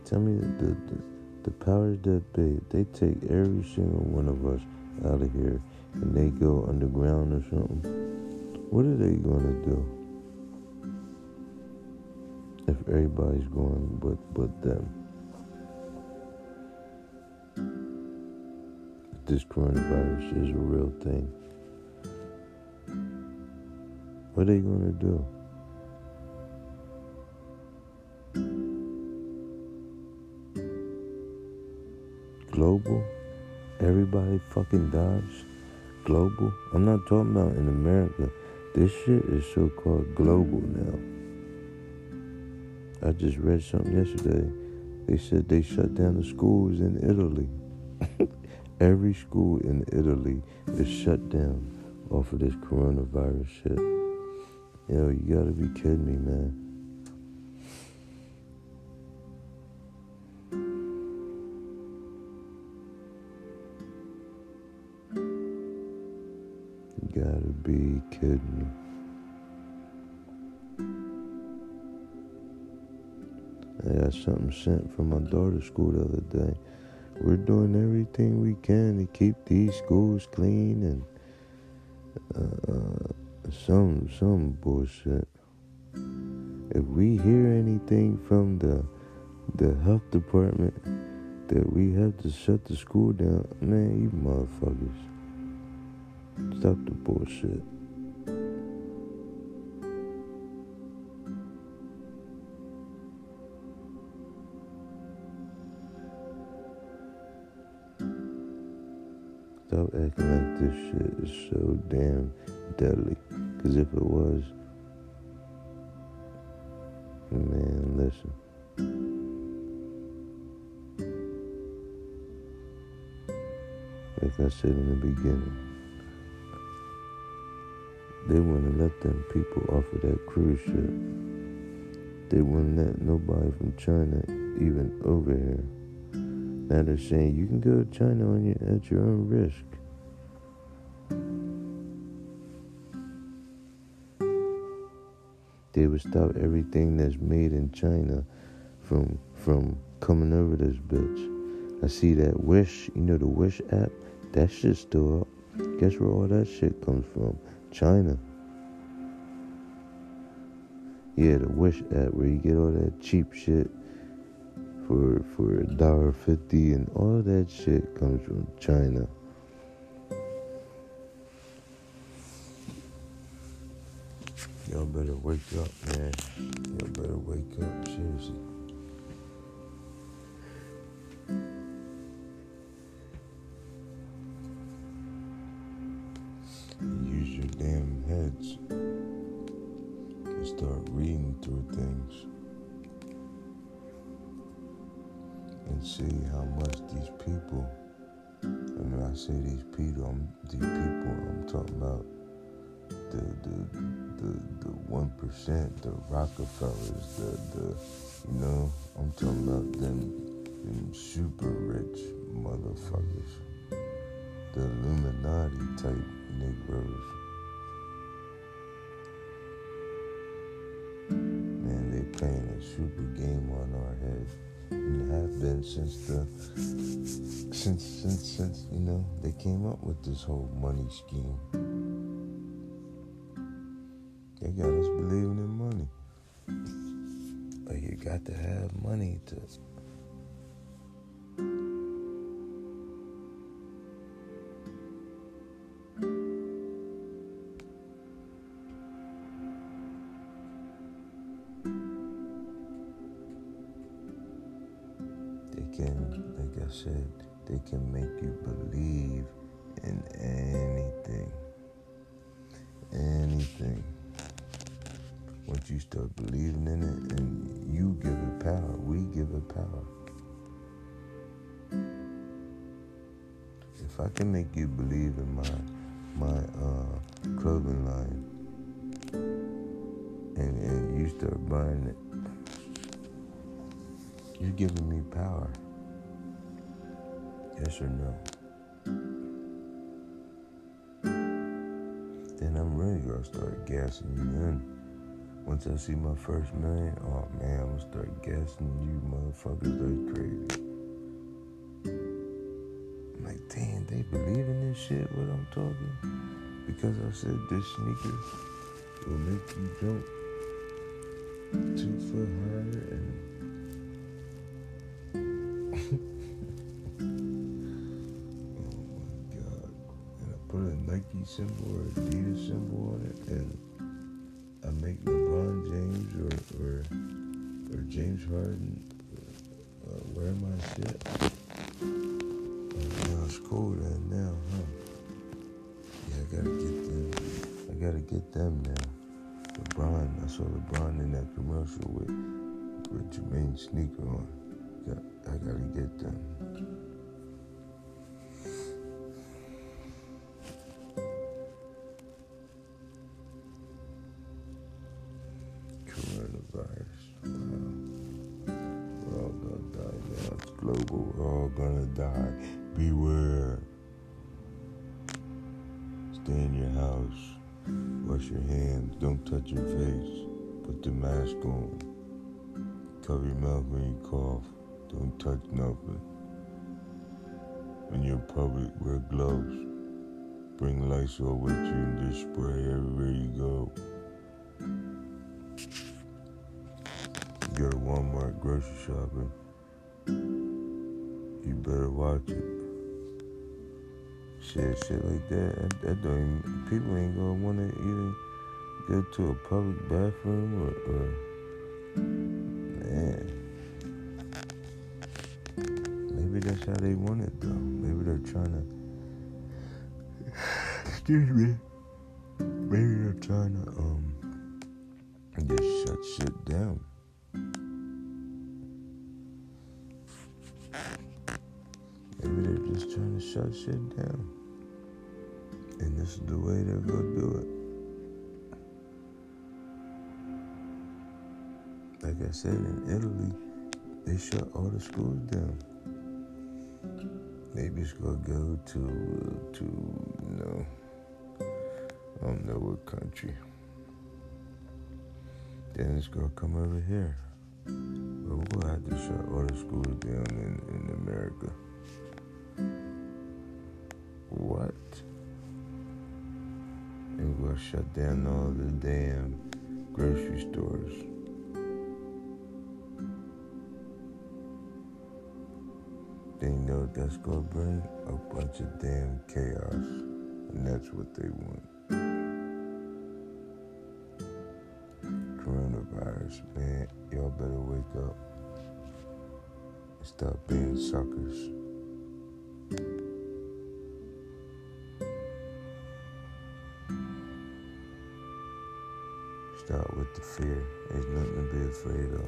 Tell 0.05 0.19
me 0.19 0.39
the, 0.57 0.67
the, 0.67 1.01
the, 1.43 1.51
powers 1.51 1.97
that 2.03 2.33
be, 2.33 2.59
they 2.69 2.85
take 2.91 3.17
every 3.29 3.63
single 3.63 4.03
one 4.03 4.27
of 4.27 4.45
us 4.45 4.61
out 5.05 5.21
of 5.21 5.31
here 5.33 5.61
and 5.93 6.15
they 6.15 6.29
go 6.29 6.65
underground 6.67 7.33
or 7.33 7.43
something. 7.49 7.81
What 8.69 8.85
are 8.85 8.95
they 8.95 9.15
gonna 9.15 9.53
do? 9.65 9.85
If 12.67 12.77
everybody's 12.87 13.47
going 13.49 13.99
but 14.01 14.17
but 14.33 14.61
them. 14.61 15.01
This 19.25 19.43
coronavirus 19.45 20.43
is 20.43 20.49
a 20.49 20.57
real 20.57 20.91
thing. 21.01 21.40
What 24.33 24.47
are 24.47 24.55
you 24.55 24.61
gonna 24.61 24.91
do? 24.93 25.25
Global? 32.51 33.03
Everybody 33.81 34.39
fucking 34.49 34.89
dies? 34.91 35.45
Global? 36.05 36.53
I'm 36.73 36.85
not 36.85 37.05
talking 37.07 37.31
about 37.31 37.57
in 37.57 37.67
America. 37.67 38.29
This 38.73 38.91
shit 39.03 39.25
is 39.25 39.45
so 39.53 39.69
called 39.69 40.15
global 40.15 40.61
now. 40.61 40.97
I 43.05 43.11
just 43.11 43.37
read 43.37 43.61
something 43.61 43.97
yesterday. 43.97 44.49
They 45.07 45.17
said 45.17 45.49
they 45.49 45.61
shut 45.61 45.93
down 45.93 46.15
the 46.15 46.23
schools 46.25 46.79
in 46.79 46.97
Italy. 47.03 47.49
Every 48.79 49.13
school 49.13 49.59
in 49.59 49.83
Italy 49.91 50.41
is 50.67 50.87
shut 50.87 51.27
down 51.27 51.69
off 52.09 52.31
of 52.31 52.39
this 52.39 52.55
coronavirus 52.55 53.49
shit. 53.49 54.00
Yo, 54.89 55.09
you 55.09 55.35
gotta 55.35 55.51
be 55.51 55.67
kidding 55.79 56.05
me, 56.05 56.17
man. 56.17 56.57
You 67.01 67.23
gotta 67.23 67.53
be 67.63 68.01
kidding 68.11 68.57
me. 68.57 68.65
I 73.83 74.03
got 74.03 74.13
something 74.13 74.51
sent 74.51 74.95
from 74.95 75.09
my 75.09 75.19
daughter's 75.29 75.65
school 75.65 75.91
the 75.91 76.01
other 76.01 76.21
day. 76.47 76.57
We're 77.21 77.37
doing 77.37 77.75
everything 77.75 78.41
we 78.41 78.55
can 78.61 78.97
to 78.99 79.05
keep 79.17 79.35
these 79.45 79.75
schools 79.75 80.27
clean 80.31 80.83
and 80.83 81.03
uh, 82.35 82.71
uh, 82.71 83.00
some 83.51 84.09
some 84.17 84.57
bullshit. 84.61 85.27
If 86.73 86.85
we 86.85 87.17
hear 87.17 87.47
anything 87.47 88.17
from 88.27 88.57
the 88.59 88.85
the 89.55 89.75
health 89.83 90.09
department 90.11 90.73
that 91.49 91.71
we 91.71 91.93
have 91.93 92.17
to 92.21 92.31
shut 92.31 92.63
the 92.65 92.75
school 92.75 93.11
down, 93.11 93.45
man, 93.59 94.01
you 94.01 94.09
motherfuckers, 94.09 94.95
stop 96.59 96.77
the 96.85 96.91
bullshit. 96.91 97.61
Stop 109.67 109.87
acting 109.95 110.29
like 110.31 110.59
this 110.59 110.75
shit 110.87 111.13
is 111.23 111.49
so 111.49 111.79
damn 111.89 112.33
deadly. 112.77 113.20
Cause 113.63 113.75
if 113.75 113.93
it 113.93 114.01
was, 114.01 114.43
man, 117.31 117.97
listen. 117.97 118.33
Like 124.21 124.39
I 124.39 124.49
said 124.49 124.71
in 124.71 124.89
the 124.89 125.07
beginning, 125.07 125.57
they 128.29 128.39
wouldn't 128.39 128.79
let 128.79 128.99
them 129.01 129.25
people 129.31 129.63
off 129.75 129.85
of 129.93 130.01
that 130.01 130.25
cruise 130.27 130.59
ship. 130.61 131.19
They 132.29 132.41
wouldn't 132.41 132.77
let 132.77 133.01
nobody 133.01 133.51
from 133.57 133.75
China 133.77 134.23
even 134.57 135.01
over 135.05 135.31
here. 135.31 135.63
Now 136.69 136.83
they're 136.83 136.97
saying 136.97 137.35
you 137.35 137.47
can 137.47 137.59
go 137.59 137.83
to 137.83 137.91
China 137.91 138.31
on 138.31 138.45
your, 138.45 138.75
at 138.75 138.89
your 138.89 139.01
own 139.01 139.27
risk. 139.27 139.65
Would 145.91 146.01
stop 146.01 146.31
everything 146.37 146.95
that's 146.95 147.17
made 147.17 147.51
in 147.51 147.69
China 147.71 148.23
from 148.81 149.19
from 149.35 149.77
coming 149.99 150.33
over 150.33 150.55
this 150.55 150.77
bitch. 150.77 151.83
I 151.83 151.87
see 151.87 152.13
that 152.13 152.41
Wish, 152.41 152.89
you 152.95 153.01
know 153.01 153.17
the 153.17 153.27
Wish 153.27 153.59
app, 153.71 153.91
that 154.31 154.49
shit's 154.49 154.79
still 154.79 155.21
up. 155.21 155.27
Guess 155.79 155.97
where 155.97 156.09
all 156.09 156.27
that 156.27 156.47
shit 156.47 156.81
comes 156.85 157.05
from? 157.13 157.37
China. 157.71 158.17
Yeah, 161.17 161.39
the 161.39 161.49
Wish 161.49 161.81
app 161.93 162.13
where 162.13 162.27
you 162.27 162.37
get 162.37 162.55
all 162.55 162.71
that 162.71 163.01
cheap 163.01 163.33
shit 163.33 163.69
for 164.87 165.23
for 165.35 165.59
a 165.59 165.65
dollar 165.75 166.13
fifty 166.13 166.71
and 166.71 166.89
all 166.95 167.21
that 167.21 167.51
shit 167.51 167.95
comes 167.99 168.25
from 168.25 168.47
China. 168.59 169.07
Y'all 174.71 174.85
better 174.85 175.17
wake 175.17 175.39
up, 175.59 175.69
man. 175.97 176.13
Y'all 176.39 176.87
better 176.91 177.17
wake 177.17 177.61
up, 177.61 177.87
seriously. 177.87 178.39
Use 187.03 187.29
your 187.35 187.47
damn 187.57 188.01
heads 188.07 188.57
and 190.25 190.47
start 190.47 190.87
reading 190.91 191.35
through 191.41 191.65
things 191.73 192.25
and 195.67 195.85
see 195.85 196.23
how 196.31 196.45
much 196.45 196.77
these 196.93 197.09
people, 197.25 197.69
and 198.41 198.91
when 198.93 199.03
I 199.03 199.13
say 199.15 199.33
these 199.33 199.65
people, 199.75 200.05
I'm, 200.05 200.29
these 200.45 200.61
people, 200.61 201.11
I'm 201.29 201.45
talking 201.45 201.75
about 201.75 202.05
the 203.11 203.23
the 203.47 203.57
the 204.21 204.31
the 204.65 204.71
one 204.89 205.11
percent, 205.19 205.81
the 205.83 205.91
Rockefellers, 206.09 207.17
the 207.17 207.31
the 207.57 207.75
you 208.31 208.39
know, 208.39 208.71
I'm 208.99 209.11
talking 209.13 209.47
about 209.47 209.73
them 209.81 209.99
Them 210.65 210.93
super 210.93 211.49
rich 211.49 212.01
motherfuckers. 212.35 213.31
The 214.53 214.61
Illuminati 214.61 215.57
type 215.81 216.05
Negroes. 216.37 217.07
Man, 221.49 221.91
they 221.91 222.03
playing 222.17 222.47
a 222.57 222.61
super 222.61 223.03
game 223.17 223.51
on 223.51 223.73
our 223.75 223.95
heads. 223.95 224.35
And 224.71 225.11
have 225.11 225.41
been 225.41 225.63
since 225.63 226.07
the 226.07 226.27
since 227.51 227.83
since 227.83 228.37
since 228.37 228.67
you 228.71 228.79
know 228.79 229.05
they 229.23 229.33
came 229.33 229.65
up 229.67 229.83
with 229.83 230.03
this 230.03 230.23
whole 230.23 230.49
money 230.61 230.87
scheme. 230.89 231.37
Got 238.23 238.35
to 238.35 238.41
have 238.41 238.83
money 238.83 239.19
to 239.27 239.35
They 255.51 255.77
can, 255.77 256.35
like 256.37 256.67
I 256.67 256.71
said, 256.71 257.07
they 257.45 257.59
can 257.69 257.91
make 257.91 258.21
you 258.21 258.37
believe 258.43 259.25
in 259.83 260.03
anything. 260.19 261.31
Anything. 262.93 263.83
Once 265.47 265.69
you 265.69 265.79
start 265.79 266.15
believing 266.15 266.67
in 266.67 266.83
it 266.83 267.19
and 267.19 267.73
you 267.73 267.97
give 268.01 268.11
it 268.13 268.39
power, 268.39 268.75
we 268.77 268.99
give 269.13 269.29
it 269.33 269.47
power. 269.49 269.83
If 273.83 273.99
I 273.99 274.09
can 274.09 274.31
make 274.31 274.55
you 274.55 274.67
believe 274.67 275.17
in 275.17 275.35
my 275.35 275.49
my 276.15 276.39
uh, 276.61 277.39
clothing 277.41 277.85
line 277.85 278.25
and, 280.35 280.61
and 280.61 280.99
you 280.99 281.09
start 281.09 281.49
buying 281.49 281.87
it 281.87 281.97
you're 284.41 284.49
giving 284.51 284.89
me 284.89 285.01
power. 285.11 285.51
Yes 287.59 287.79
or 287.79 287.89
no? 287.89 288.17
Then 291.03 292.55
I'm 292.57 292.75
really 292.75 293.01
gonna 293.01 293.23
start 293.23 293.67
gassing 293.67 294.15
you 294.15 294.23
in. 294.23 294.70
Once 295.51 295.67
I 295.67 295.75
see 295.75 295.95
my 295.95 296.15
first 296.15 296.53
million, 296.53 296.95
oh 297.07 297.27
man, 297.37 297.59
I'm 297.59 297.67
gonna 297.71 297.81
start 297.81 298.23
gassing 298.23 298.71
you 298.87 299.01
motherfuckers 299.11 299.75
like 299.83 300.15
crazy. 300.15 300.47
I'm 303.17 303.21
like, 303.25 303.43
damn, 303.49 303.85
they 303.87 304.01
believe 304.03 304.47
in 304.47 304.69
this 304.69 304.79
shit, 304.79 305.11
what 305.11 305.27
I'm 305.27 305.45
talking? 305.53 305.93
Because 306.65 306.97
I 306.99 307.11
said 307.11 307.37
this 307.49 307.65
sneaker 307.75 308.17
will 309.09 309.17
make 309.17 309.45
you 309.57 309.67
jump 309.81 310.05
two 311.77 311.99
foot 312.07 312.29
higher 312.47 312.83
and 312.95 313.11
oh 319.35 319.67
I 320.23 320.33
put 320.47 320.61
a 320.61 320.75
Nike 320.89 321.25
symbol 321.25 321.75
or 321.75 321.83
Adidas 321.99 322.47
symbol 322.47 322.81
on 322.93 323.01
it, 323.05 323.17
and 323.27 323.47
I 324.63 324.69
make 324.69 325.03
LeBron 325.03 325.20
Or 326.13 326.83
or, 327.71 327.83
James 327.87 328.25
Harden 328.25 328.83
uh, 329.87 330.21
am 330.21 330.43
I 330.43 330.75
shit. 330.75 331.01
Oh, 331.09 331.95
now 333.07 333.25
it's 333.25 333.39
cool 333.39 333.71
then 333.71 334.09
now, 334.09 334.33
huh? 334.51 334.67
Yeah, 336.09 336.15
I 336.19 336.35
gotta 336.35 336.49
get 336.57 336.75
them. 336.85 337.11
I 337.69 337.73
gotta 337.75 337.99
get 337.99 338.33
them 338.33 338.61
now. 338.63 339.53
LeBron, 339.63 340.23
I 340.23 340.27
saw 340.27 340.43
LeBron 340.43 340.99
in 340.99 341.11
that 341.13 341.33
commercial 341.33 341.89
with 341.89 342.09
with 342.91 343.09
Jermaine 343.11 343.57
sneaker 343.57 344.07
on. 344.09 344.27
Got, 344.85 345.33
I 345.33 345.37
gotta 345.37 345.63
get 345.73 345.97
them. 345.99 346.90
Global. 360.61 361.13
We're 361.15 361.25
all 361.27 361.49
gonna 361.49 361.85
die. 361.87 362.33
Beware. 362.77 363.59
Stay 366.13 366.33
in 366.33 366.55
your 366.55 366.71
house. 366.81 367.35
Wash 368.07 368.29
your 368.29 368.41
hands. 368.41 368.95
Don't 368.99 369.25
touch 369.25 369.49
your 369.51 369.65
face. 369.65 370.27
Put 370.65 370.83
the 370.83 370.91
mask 370.91 371.37
on. 371.45 371.79
Cover 373.05 373.25
your 373.25 373.35
mouth 373.35 373.65
when 373.65 373.83
you 373.83 374.01
cough. 374.09 374.45
Don't 374.89 375.17
touch 375.19 375.41
nothing. 375.51 376.01
When 377.89 378.03
you're 378.03 378.17
public, 378.19 378.71
wear 378.81 378.99
gloves. 379.11 379.55
Bring 380.57 380.89
Lysol 380.89 381.37
with 381.37 381.53
you 381.53 381.73
and 381.73 382.11
just 382.11 382.21
spray 382.21 382.65
everywhere 382.65 383.11
you 383.11 383.29
go. 383.37 383.71
You 387.41 387.57
go 387.57 387.69
to 387.71 387.77
Walmart 387.77 388.39
grocery 388.39 388.75
shopping, 388.85 389.31
better 391.63 391.89
watch 391.89 392.27
it. 392.27 392.43
Shit, 394.41 394.77
shit 394.85 395.05
like 395.05 395.29
that. 395.29 395.69
That, 395.81 396.01
don't 396.01 396.41
people 396.69 396.97
ain't 396.97 397.15
gonna 397.15 397.33
wanna 397.33 397.67
even 397.67 398.15
go 398.87 399.01
to 399.01 399.29
a 399.29 399.35
public 399.47 399.77
bathroom 399.87 400.61
or, 400.63 400.71
or 400.91 401.05
man. 401.95 403.31
Maybe 406.13 406.39
that's 406.39 406.65
how 406.65 406.73
they 406.73 406.95
want 406.95 407.21
it 407.21 407.39
though. 407.39 407.49
Maybe 407.49 408.03
they're 408.03 408.31
trying 408.31 408.51
to. 410.25 410.89
Excuse 410.89 411.29
me. 411.29 411.55
Maybe 412.39 412.95
they're 413.03 413.21
trying 413.21 413.63
to 413.63 413.69
um 413.71 414.13
just 415.47 415.87
shut 415.87 415.97
shit 416.17 416.45
down. 416.45 416.79
Trying 422.93 423.17
to 423.17 423.25
shut 423.25 423.55
shit 423.55 423.97
down. 423.97 424.27
And 425.79 425.97
this 425.97 426.15
is 426.15 426.21
the 426.25 426.37
way 426.37 426.61
they're 426.61 426.75
gonna 426.75 427.15
do 427.15 427.27
it. 427.39 427.47
Like 432.05 432.27
I 432.27 432.31
said, 432.31 432.55
in 432.55 432.83
Italy, 432.89 433.31
they 434.05 434.17
shut 434.17 434.49
all 434.53 434.69
the 434.69 434.79
schools 434.79 435.19
down. 435.31 435.57
Maybe 437.53 437.81
it's 437.81 437.93
gonna 437.93 438.17
go 438.17 438.59
to 438.73 438.79
uh, 438.79 439.53
to 439.53 439.63
you 439.63 440.35
know 440.37 440.65
I 441.41 442.25
don't 442.25 442.45
know 442.45 442.55
what 442.55 442.85
country. 442.85 443.33
Then 445.73 445.95
it's 445.97 446.07
gonna 446.07 446.29
come 446.35 446.57
over 446.57 446.83
here. 446.89 447.17
But 447.65 448.35
we'll 448.35 448.69
have 448.69 448.83
to 448.89 448.97
shut 448.97 449.25
all 449.31 449.45
the 449.45 449.55
schools 449.55 449.95
down 449.99 450.25
in, 450.29 450.59
in 450.75 450.89
America. 451.01 451.53
Shut 457.69 457.93
down 457.93 458.25
all 458.25 458.49
the 458.49 458.71
damn 458.87 459.39
grocery 459.93 460.41
stores. 460.41 460.93
They 466.39 466.49
know 466.49 466.89
that's 466.91 467.17
gonna 467.17 467.41
bring 467.41 467.83
a 468.07 468.13
bunch 468.33 468.61
of 468.61 468.79
damn 468.79 469.19
chaos. 469.31 469.73
And 469.73 470.65
that's 470.65 470.91
what 470.91 471.13
they 471.13 471.29
want. 471.29 471.63
Coronavirus, 475.37 476.41
man, 476.55 476.87
y'all 477.11 477.29
better 477.29 477.59
wake 477.59 478.03
up. 478.03 478.17
and 479.99 480.07
Stop 480.07 480.47
being 480.47 480.77
suckers. 480.77 481.70
Fear. 490.37 490.63
There's 490.89 491.07
nothing 491.07 491.35
to 491.35 491.41
be 491.53 491.61
afraid 491.67 492.13
of. 492.13 492.27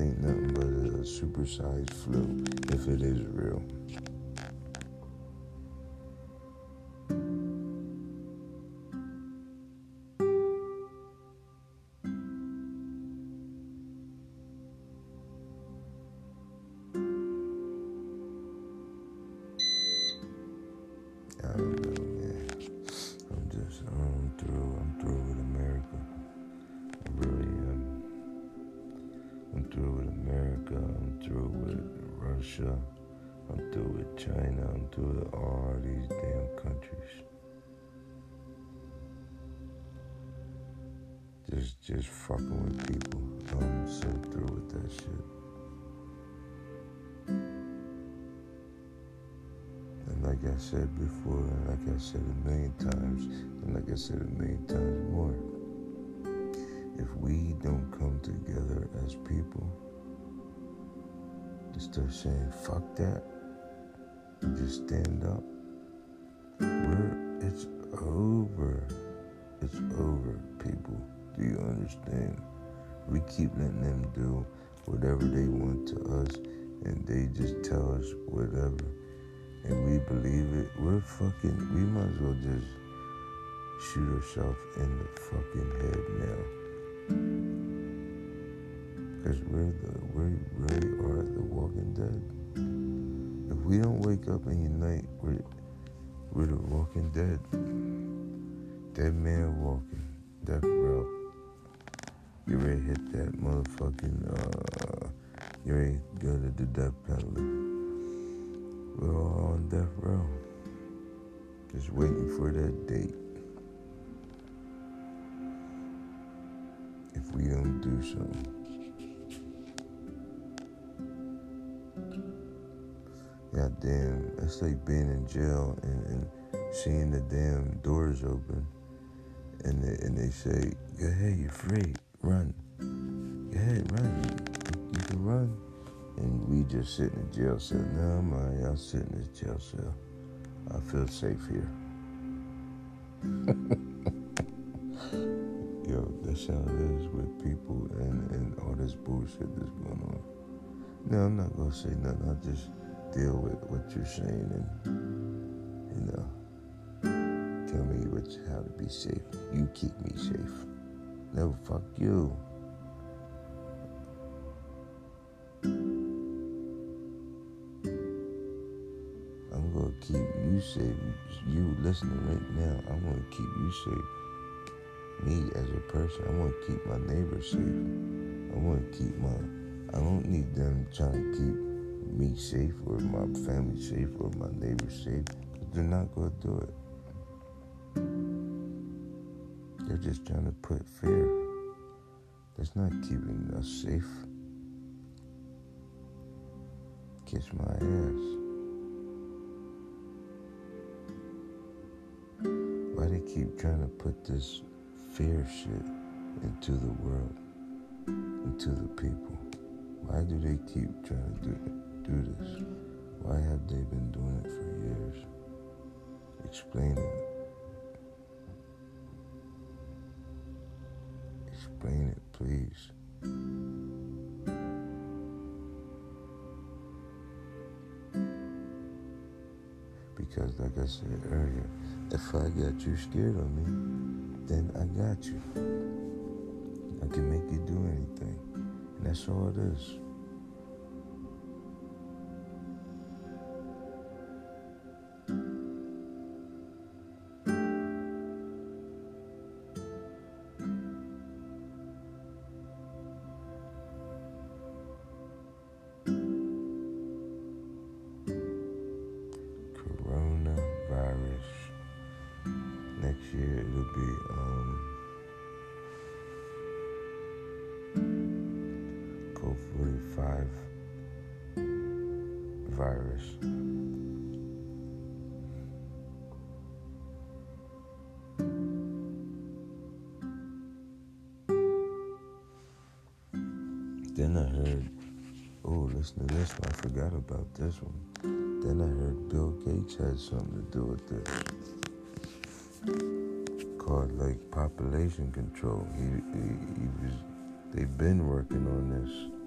Ain't 0.00 0.18
nothing 0.20 0.52
but 0.52 0.64
a 0.64 1.04
supersized 1.04 1.90
flu 1.90 2.44
if 2.74 2.88
it 2.88 3.02
is 3.02 3.20
real. 3.28 3.62
And 61.78 61.94
start 61.94 62.12
saying, 62.12 62.52
fuck 62.64 62.96
that, 62.96 63.22
and 64.42 64.56
just 64.56 64.86
stand 64.88 65.24
up, 65.24 65.42
we're, 66.60 67.38
it's 67.40 67.66
over. 68.02 68.82
It's 69.60 69.76
over, 69.98 70.38
people. 70.58 71.00
Do 71.36 71.44
you 71.44 71.58
understand? 71.58 72.40
We 73.08 73.20
keep 73.20 73.50
letting 73.56 73.82
them 73.82 74.10
do 74.14 74.44
whatever 74.86 75.24
they 75.24 75.46
want 75.46 75.86
to 75.88 75.96
us, 76.20 76.34
and 76.84 77.06
they 77.06 77.26
just 77.40 77.62
tell 77.62 77.92
us 77.94 78.06
whatever, 78.26 78.84
and 79.64 79.84
we 79.84 79.98
believe 79.98 80.52
it. 80.54 80.70
We're 80.80 81.00
fucking. 81.00 81.74
We 81.74 81.80
might 81.80 82.10
as 82.12 82.20
well 82.20 82.36
just 82.42 82.68
shoot 83.92 84.16
ourselves 84.16 84.58
in 84.76 84.98
the 84.98 85.08
fucking 85.20 85.70
head 85.80 86.02
now, 86.18 86.40
because 89.28 89.42
we're 89.44 89.60
the 89.60 89.92
we 90.14 90.22
really 90.56 90.88
are 91.04 91.22
the 91.22 91.42
Walking 91.42 91.92
Dead. 91.92 92.22
If 93.50 93.58
we 93.64 93.78
don't 93.78 94.00
wake 94.00 94.26
up 94.28 94.46
and 94.46 94.62
unite, 94.62 95.04
we're 95.20 95.42
we're 96.32 96.46
the 96.46 96.56
Walking 96.56 97.10
Dead. 97.10 97.38
Dead 98.94 99.14
man 99.14 99.60
walking, 99.60 100.02
death 100.44 100.64
row. 100.64 101.06
You 102.46 102.56
ready 102.56 102.80
to 102.80 102.86
hit 102.86 103.12
that 103.12 103.32
motherfucking, 103.32 104.18
uh, 104.32 105.08
you 105.64 105.74
ready 105.74 105.98
to 105.98 106.26
go 106.26 106.32
to 106.32 106.48
the 106.48 106.64
death 106.64 106.94
penalty. 107.06 107.42
We're 108.96 109.14
all 109.14 109.52
on 109.52 109.68
death 109.68 109.92
row. 109.98 110.26
Just 111.72 111.90
waiting 111.92 112.34
for 112.38 112.50
that 112.50 112.86
date. 112.86 113.14
If 117.14 117.30
we 117.32 117.44
don't 117.44 117.80
do 117.82 118.02
something. 118.02 118.57
God 123.58 123.80
damn, 123.80 124.30
it's 124.38 124.62
like 124.62 124.86
being 124.86 125.10
in 125.10 125.26
jail 125.26 125.76
and, 125.82 126.06
and 126.06 126.24
seeing 126.72 127.10
the 127.10 127.18
damn 127.22 127.76
doors 127.82 128.22
open 128.22 128.64
and 129.64 129.82
they, 129.82 129.98
and 130.06 130.16
they 130.16 130.30
say, 130.30 130.74
go 131.00 131.08
ahead, 131.08 131.36
you're 131.36 131.50
free, 131.50 131.92
run. 132.22 132.54
Go 132.78 133.58
ahead, 133.58 133.90
run. 133.90 134.22
You, 134.92 135.00
can 135.00 135.24
run. 135.24 135.56
And 136.18 136.48
we 136.48 136.62
just 136.70 136.96
sit 136.96 137.12
in 137.12 137.28
the 137.28 137.36
jail 137.36 137.58
cell. 137.58 137.84
No, 137.96 138.22
my, 138.22 138.68
I'll 138.68 138.76
sit 138.76 139.00
in 139.00 139.18
this 139.18 139.26
jail 139.40 139.58
cell. 139.58 139.92
I 140.72 140.78
feel 140.78 141.08
safe 141.08 141.44
here. 141.50 141.68
Yo, 145.90 146.08
that's 146.22 146.46
how 146.46 146.54
it 146.54 146.80
is 146.80 147.08
with 147.08 147.42
people 147.42 147.88
and, 147.98 148.30
and 148.30 148.56
all 148.60 148.74
this 148.74 148.94
bullshit 148.94 149.52
that's 149.56 149.70
going 149.70 150.00
on. 150.00 150.22
No, 151.10 151.24
I'm 151.24 151.36
not 151.36 151.56
gonna 151.56 151.74
say 151.74 151.90
nothing. 152.00 152.28
I'll 152.28 152.52
just 152.52 152.68
deal 153.14 153.36
with 153.36 153.62
what 153.70 153.90
you're 153.94 154.04
saying 154.04 154.50
and 154.52 154.66
you 155.94 156.02
know 156.12 156.26
tell 157.70 157.84
me 157.84 158.06
what 158.08 158.26
how 158.48 158.60
to 158.60 158.70
be 158.78 158.88
safe. 158.88 159.22
You 159.52 159.68
keep 159.74 159.92
me 160.00 160.16
safe. 160.16 160.66
No, 161.34 161.56
fuck 161.64 161.82
you. 161.98 162.36
I'm 169.52 169.72
gonna 169.74 169.92
keep 170.00 170.16
you 170.16 170.60
safe. 170.60 170.96
You 171.46 171.76
listening 171.80 172.20
right 172.26 172.50
now, 172.52 172.80
I'm 172.90 173.00
gonna 173.00 173.30
keep 173.30 173.40
you 173.40 173.72
safe. 173.84 174.08
Me 175.24 175.50
as 175.56 175.68
a 175.70 175.80
person, 175.92 176.24
I 176.26 176.30
wanna 176.32 176.52
keep 176.66 176.86
my 176.86 176.98
neighbors 177.12 177.50
safe. 177.50 177.58
I 178.54 178.58
wanna 178.58 178.88
keep 178.92 179.16
my 179.18 179.36
I 179.94 180.00
don't 180.00 180.26
need 180.26 180.54
them 180.54 180.86
trying 180.94 181.32
to 181.32 181.38
keep 181.38 181.67
me 182.12 182.36
safe 182.36 182.74
or 182.86 182.98
my 182.98 183.26
family 183.46 183.80
safe 183.80 184.08
or 184.18 184.30
my 184.36 184.48
neighbors 184.58 185.04
safe. 185.04 185.24
They're 185.72 185.84
not 185.84 186.14
gonna 186.14 186.30
do 186.40 186.58
it. 186.58 186.74
They're 189.88 189.98
just 189.98 190.26
trying 190.26 190.46
to 190.46 190.52
put 190.52 190.86
fear. 190.88 191.28
That's 192.56 192.74
not 192.76 192.90
keeping 193.02 193.52
us 193.56 193.68
safe. 193.68 194.06
Kiss 197.26 197.52
my 197.52 197.72
ass. 197.74 198.36
Why 202.94 203.06
do 203.06 203.10
they 203.12 203.34
keep 203.34 203.58
trying 203.58 203.80
to 203.80 203.88
put 203.98 204.24
this 204.24 204.62
fear 205.14 205.46
shit 205.48 205.86
into 206.42 206.72
the 206.72 206.92
world, 207.02 207.36
into 208.08 208.70
the 208.70 208.88
people? 208.88 209.38
Why 210.02 210.22
do 210.22 210.38
they 210.38 210.58
keep 210.72 210.90
trying 211.06 211.38
to 211.42 211.48
do, 211.48 211.82
do 212.08 212.34
this? 212.38 212.48
Why 213.22 213.36
have 213.36 213.68
they 213.68 213.82
been 213.82 214.10
doing 214.10 214.40
it 214.42 214.50
for 214.50 214.64
years? 214.86 215.26
Explain 216.44 216.96
it. 216.96 217.28
Explain 221.52 222.08
it, 222.08 222.22
please. 222.32 222.90
Because, 230.16 230.58
like 230.58 230.78
I 230.78 230.86
said 230.86 231.20
earlier, 231.30 231.68
if 232.10 232.34
I 232.34 232.48
got 232.48 232.80
you 232.86 232.96
scared 232.96 233.36
of 233.36 233.50
me, 233.54 233.64
then 234.46 234.70
I 234.74 234.84
got 234.98 235.24
you. 235.24 235.40
I 237.02 237.06
can 237.12 237.30
make 237.30 237.52
you 237.52 237.58
do 237.66 237.76
anything. 237.86 238.38
And 238.54 239.06
that's 239.06 239.28
all 239.28 239.48
it 239.48 239.58
is. 239.74 240.07
Virus. 272.78 273.24
Then 284.14 284.36
I 284.36 284.46
heard, 284.56 284.88
oh, 285.64 285.90
listen 285.92 286.26
to 286.26 286.34
this 286.34 286.52
one. 286.52 286.70
I 286.70 286.72
forgot 286.74 287.12
about 287.14 287.52
this 287.54 287.74
one. 287.82 288.62
Then 288.62 288.80
I 288.80 288.86
heard 288.86 289.28
Bill 289.28 289.50
Gates 289.64 289.96
had 289.96 290.18
something 290.18 290.64
to 290.64 290.78
do 290.78 290.84
with 290.84 291.04
this. 291.08 291.28
Called 293.78 294.12
like 294.18 294.50
population 294.52 295.32
control. 295.32 295.86
He, 295.96 296.04
he, 296.38 296.48
he 296.80 296.86
was, 297.02 297.14
they've 297.72 297.98
been 297.98 298.26
working 298.26 298.66
on 298.66 298.90
this. 298.90 299.37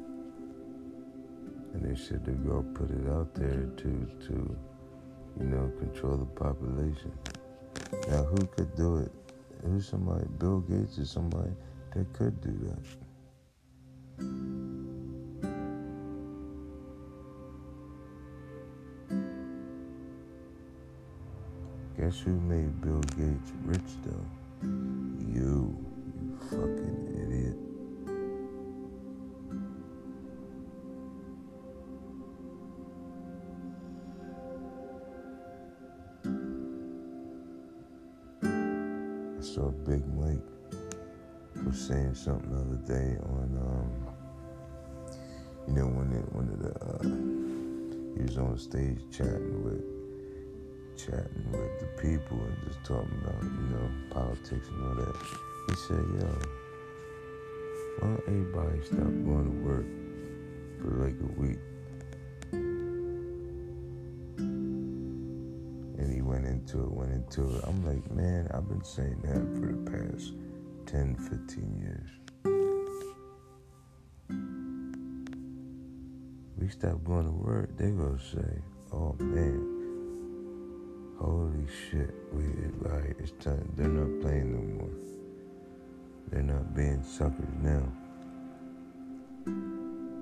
And 1.81 1.95
they 1.95 1.99
said 1.99 2.23
they're 2.25 2.35
gonna 2.35 2.61
put 2.73 2.91
it 2.91 3.07
out 3.09 3.33
there 3.33 3.65
to, 3.77 4.07
to, 4.27 4.57
you 5.39 5.45
know, 5.45 5.71
control 5.79 6.17
the 6.17 6.25
population. 6.25 7.11
Now, 8.07 8.23
who 8.23 8.45
could 8.47 8.75
do 8.75 8.97
it? 8.97 9.11
Who's 9.63 9.87
somebody? 9.87 10.25
Bill 10.39 10.59
Gates 10.61 10.97
is 10.97 11.09
somebody 11.09 11.51
that 11.95 12.13
could 12.13 12.39
do 12.41 12.51
that. 12.67 12.85
Guess 21.97 22.19
who 22.19 22.39
made 22.41 22.81
Bill 22.81 23.01
Gates 23.01 23.51
rich 23.65 23.79
though? 24.03 24.25
You 25.33 25.80
on 48.51 48.57
stage 48.57 48.99
chatting 49.11 49.63
with, 49.63 49.81
chatting 50.97 51.45
with 51.51 51.79
the 51.79 51.87
people 52.01 52.37
and 52.37 52.57
just 52.67 52.83
talking 52.83 53.21
about, 53.23 53.41
you 53.43 53.67
know, 53.69 53.89
politics 54.09 54.67
and 54.67 54.87
all 54.87 54.95
that. 54.95 55.15
He 55.69 55.75
said, 55.75 56.03
yo, 56.19 56.27
why 57.99 58.07
don't 58.09 58.23
everybody 58.27 58.81
stop 58.83 58.97
going 58.97 59.45
to 59.45 59.57
work 59.65 59.85
for 60.81 60.91
like 61.05 61.15
a 61.21 61.31
week? 61.39 61.59
And 65.97 66.13
he 66.13 66.21
went 66.21 66.45
into 66.45 66.83
it, 66.83 66.91
went 66.91 67.13
into 67.13 67.55
it. 67.55 67.63
I'm 67.65 67.85
like, 67.85 68.11
man, 68.11 68.49
I've 68.53 68.67
been 68.67 68.83
saying 68.83 69.21
that 69.23 69.47
for 69.55 69.67
the 69.71 69.77
past 69.91 70.33
10, 70.87 71.15
15 71.15 71.79
years. 71.79 72.20
Stop 76.71 77.03
going 77.03 77.25
to 77.25 77.31
work, 77.31 77.75
they 77.77 77.89
gonna 77.89 78.17
say, 78.17 78.61
oh 78.93 79.13
man, 79.19 79.59
holy 81.19 81.67
shit, 81.67 82.13
we 82.31 82.43
right, 82.79 83.13
it's 83.19 83.31
time 83.43 83.69
they're 83.75 83.89
not 83.89 84.21
playing 84.21 84.53
no 84.53 84.83
more. 84.83 84.89
They're 86.29 86.41
not 86.41 86.73
being 86.73 87.03
suckers 87.03 87.53
now. 87.61 87.91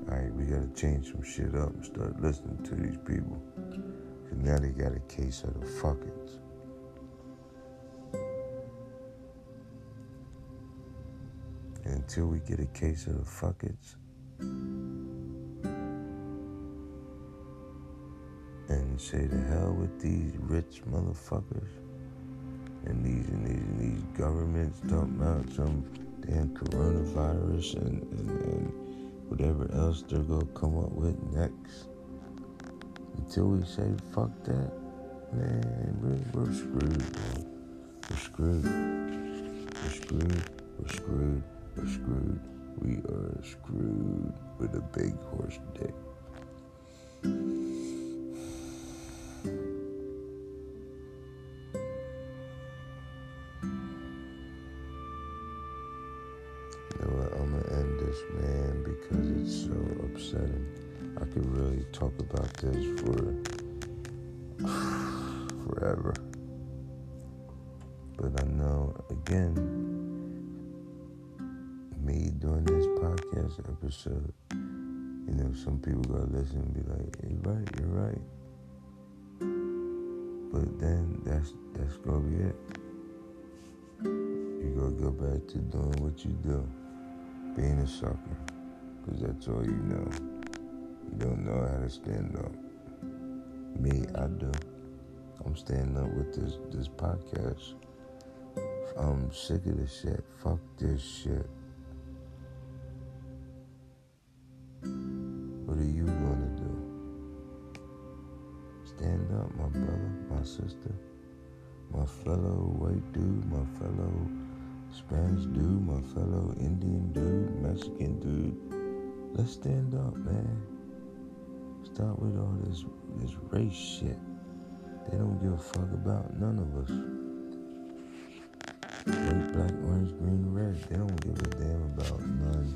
Alright, 0.09 0.33
we 0.33 0.45
gotta 0.45 0.69
change 0.73 1.11
some 1.11 1.23
shit 1.23 1.53
up 1.55 1.69
and 1.69 1.85
start 1.85 2.19
listening 2.19 2.63
to 2.63 2.75
these 2.75 2.97
people. 3.05 3.39
Cause 3.55 4.37
now 4.37 4.57
they 4.57 4.69
got 4.69 4.95
a 4.95 4.99
case 5.01 5.43
of 5.43 5.53
the 5.59 5.67
fuckings. 5.67 6.39
Until 11.85 12.25
we 12.25 12.39
get 12.39 12.59
a 12.59 12.65
case 12.67 13.05
of 13.05 13.17
the 13.17 13.29
fuckets 13.29 13.95
say 18.99 19.25
to 19.27 19.37
hell 19.47 19.73
with 19.79 19.97
these 20.01 20.33
rich 20.39 20.81
motherfuckers 20.91 21.69
and 22.85 23.05
these 23.05 23.29
and 23.29 23.45
these 23.47 23.63
and 23.63 23.79
these 23.79 24.03
governments 24.17 24.81
talking 24.89 25.15
about 25.15 25.49
some 25.53 25.85
damn 26.19 26.49
coronavirus 26.49 27.75
and, 27.77 28.03
and, 28.11 28.29
and 28.29 28.73
whatever 29.29 29.71
else 29.73 30.03
they're 30.09 30.19
gonna 30.19 30.43
come 30.47 30.77
up 30.77 30.91
with 30.91 31.17
next. 31.31 31.87
Until 33.15 33.45
we 33.45 33.65
say 33.65 33.89
fuck 34.13 34.31
that, 34.43 34.71
man, 35.31 35.97
we're, 36.01 36.43
we're 36.43 36.53
screwed. 36.53 37.17
We're 38.09 38.17
screwed. 38.17 38.65
We're 38.65 39.89
screwed. 39.91 40.43
We're 40.77 40.89
screwed. 40.89 41.43
We're 41.77 41.87
screwed. 41.87 42.39
We 42.79 42.95
are 43.13 43.43
screwed 43.43 44.33
with 44.59 44.75
a 44.75 44.81
big 44.97 45.17
horse 45.31 45.57
dick. 45.73 45.93
So 59.49 59.73
upsetting. 60.03 60.65
I 61.17 61.25
could 61.25 61.45
really 61.57 61.83
talk 61.91 62.13
about 62.19 62.53
this 62.57 63.01
for 63.01 63.35
forever. 65.65 66.13
But 68.15 68.41
I 68.41 68.45
know, 68.45 68.93
again, 69.09 69.55
me 72.03 72.29
doing 72.37 72.63
this 72.65 72.85
podcast 73.01 73.59
episode, 73.67 74.33
you 74.51 75.33
know, 75.35 75.51
some 75.53 75.79
people 75.79 76.03
gonna 76.03 76.25
listen 76.25 76.59
and 76.59 76.73
be 76.73 76.81
like, 76.81 77.15
"You're 77.23 77.53
right, 77.53 77.69
you're 77.79 77.95
right." 78.05 78.21
But 80.51 80.79
then 80.79 81.21
that's 81.23 81.53
that's 81.73 81.97
gonna 81.97 82.19
be 82.19 82.43
it. 82.43 82.55
You 84.03 84.73
gonna 84.75 84.91
go 84.91 85.11
back 85.11 85.47
to 85.47 85.57
doing 85.57 86.03
what 86.03 86.23
you 86.23 86.31
do, 86.43 86.67
being 87.55 87.79
a 87.79 87.87
sucker, 87.87 88.37
cause 89.09 89.21
that's 89.21 89.47
all 89.47 89.63
you 89.63 89.71
know. 89.71 90.07
You 91.11 91.17
don't 91.17 91.45
know 91.45 91.67
how 91.67 91.79
to 91.79 91.89
stand 91.89 92.35
up. 92.37 92.51
Me, 93.79 94.05
I 94.15 94.27
do. 94.27 94.51
I'm 95.45 95.55
standing 95.55 95.97
up 95.97 96.13
with 96.13 96.35
this 96.35 96.57
this 96.71 96.87
podcast. 96.87 97.73
I'm 98.97 99.31
sick 99.31 99.65
of 99.65 99.77
this 99.77 100.01
shit. 100.01 100.23
Fuck 100.43 100.59
this 100.77 101.01
shit. 101.01 101.49
What 104.81 105.77
are 105.77 105.83
you 105.83 106.05
gonna 106.05 106.55
do? 106.57 106.75
Stand 108.83 109.31
up, 109.39 109.55
my 109.55 109.67
brother, 109.67 110.11
my 110.29 110.43
sister, 110.43 110.93
my 111.91 112.05
fellow 112.05 112.73
white 112.77 113.13
dude, 113.13 113.45
my 113.51 113.63
fellow 113.79 114.11
Spanish 114.91 115.45
dude, 115.45 115.87
my 115.87 116.01
fellow 116.13 116.53
Indian 116.59 117.13
dude, 117.13 117.61
Mexican 117.61 118.19
dude. 118.19 118.78
Let's 119.33 119.53
stand 119.53 119.95
up, 119.95 120.15
man. 120.17 120.61
Stop 121.83 122.19
with 122.19 122.37
all 122.37 122.57
this 122.63 122.83
this 123.17 123.35
race 123.51 123.73
shit. 123.73 124.17
They 125.09 125.17
don't 125.17 125.39
give 125.41 125.53
a 125.53 125.57
fuck 125.57 125.91
about 125.93 126.39
none 126.39 126.59
of 126.59 126.77
us. 126.83 126.91
White, 129.05 129.53
black, 129.53 129.71
orange, 129.85 130.11
green, 130.19 130.45
red. 130.53 130.75
They 130.89 130.97
don't 130.97 131.21
give 131.21 131.39
a 131.39 131.55
damn 131.55 131.83
about 131.97 132.21
none 132.21 132.75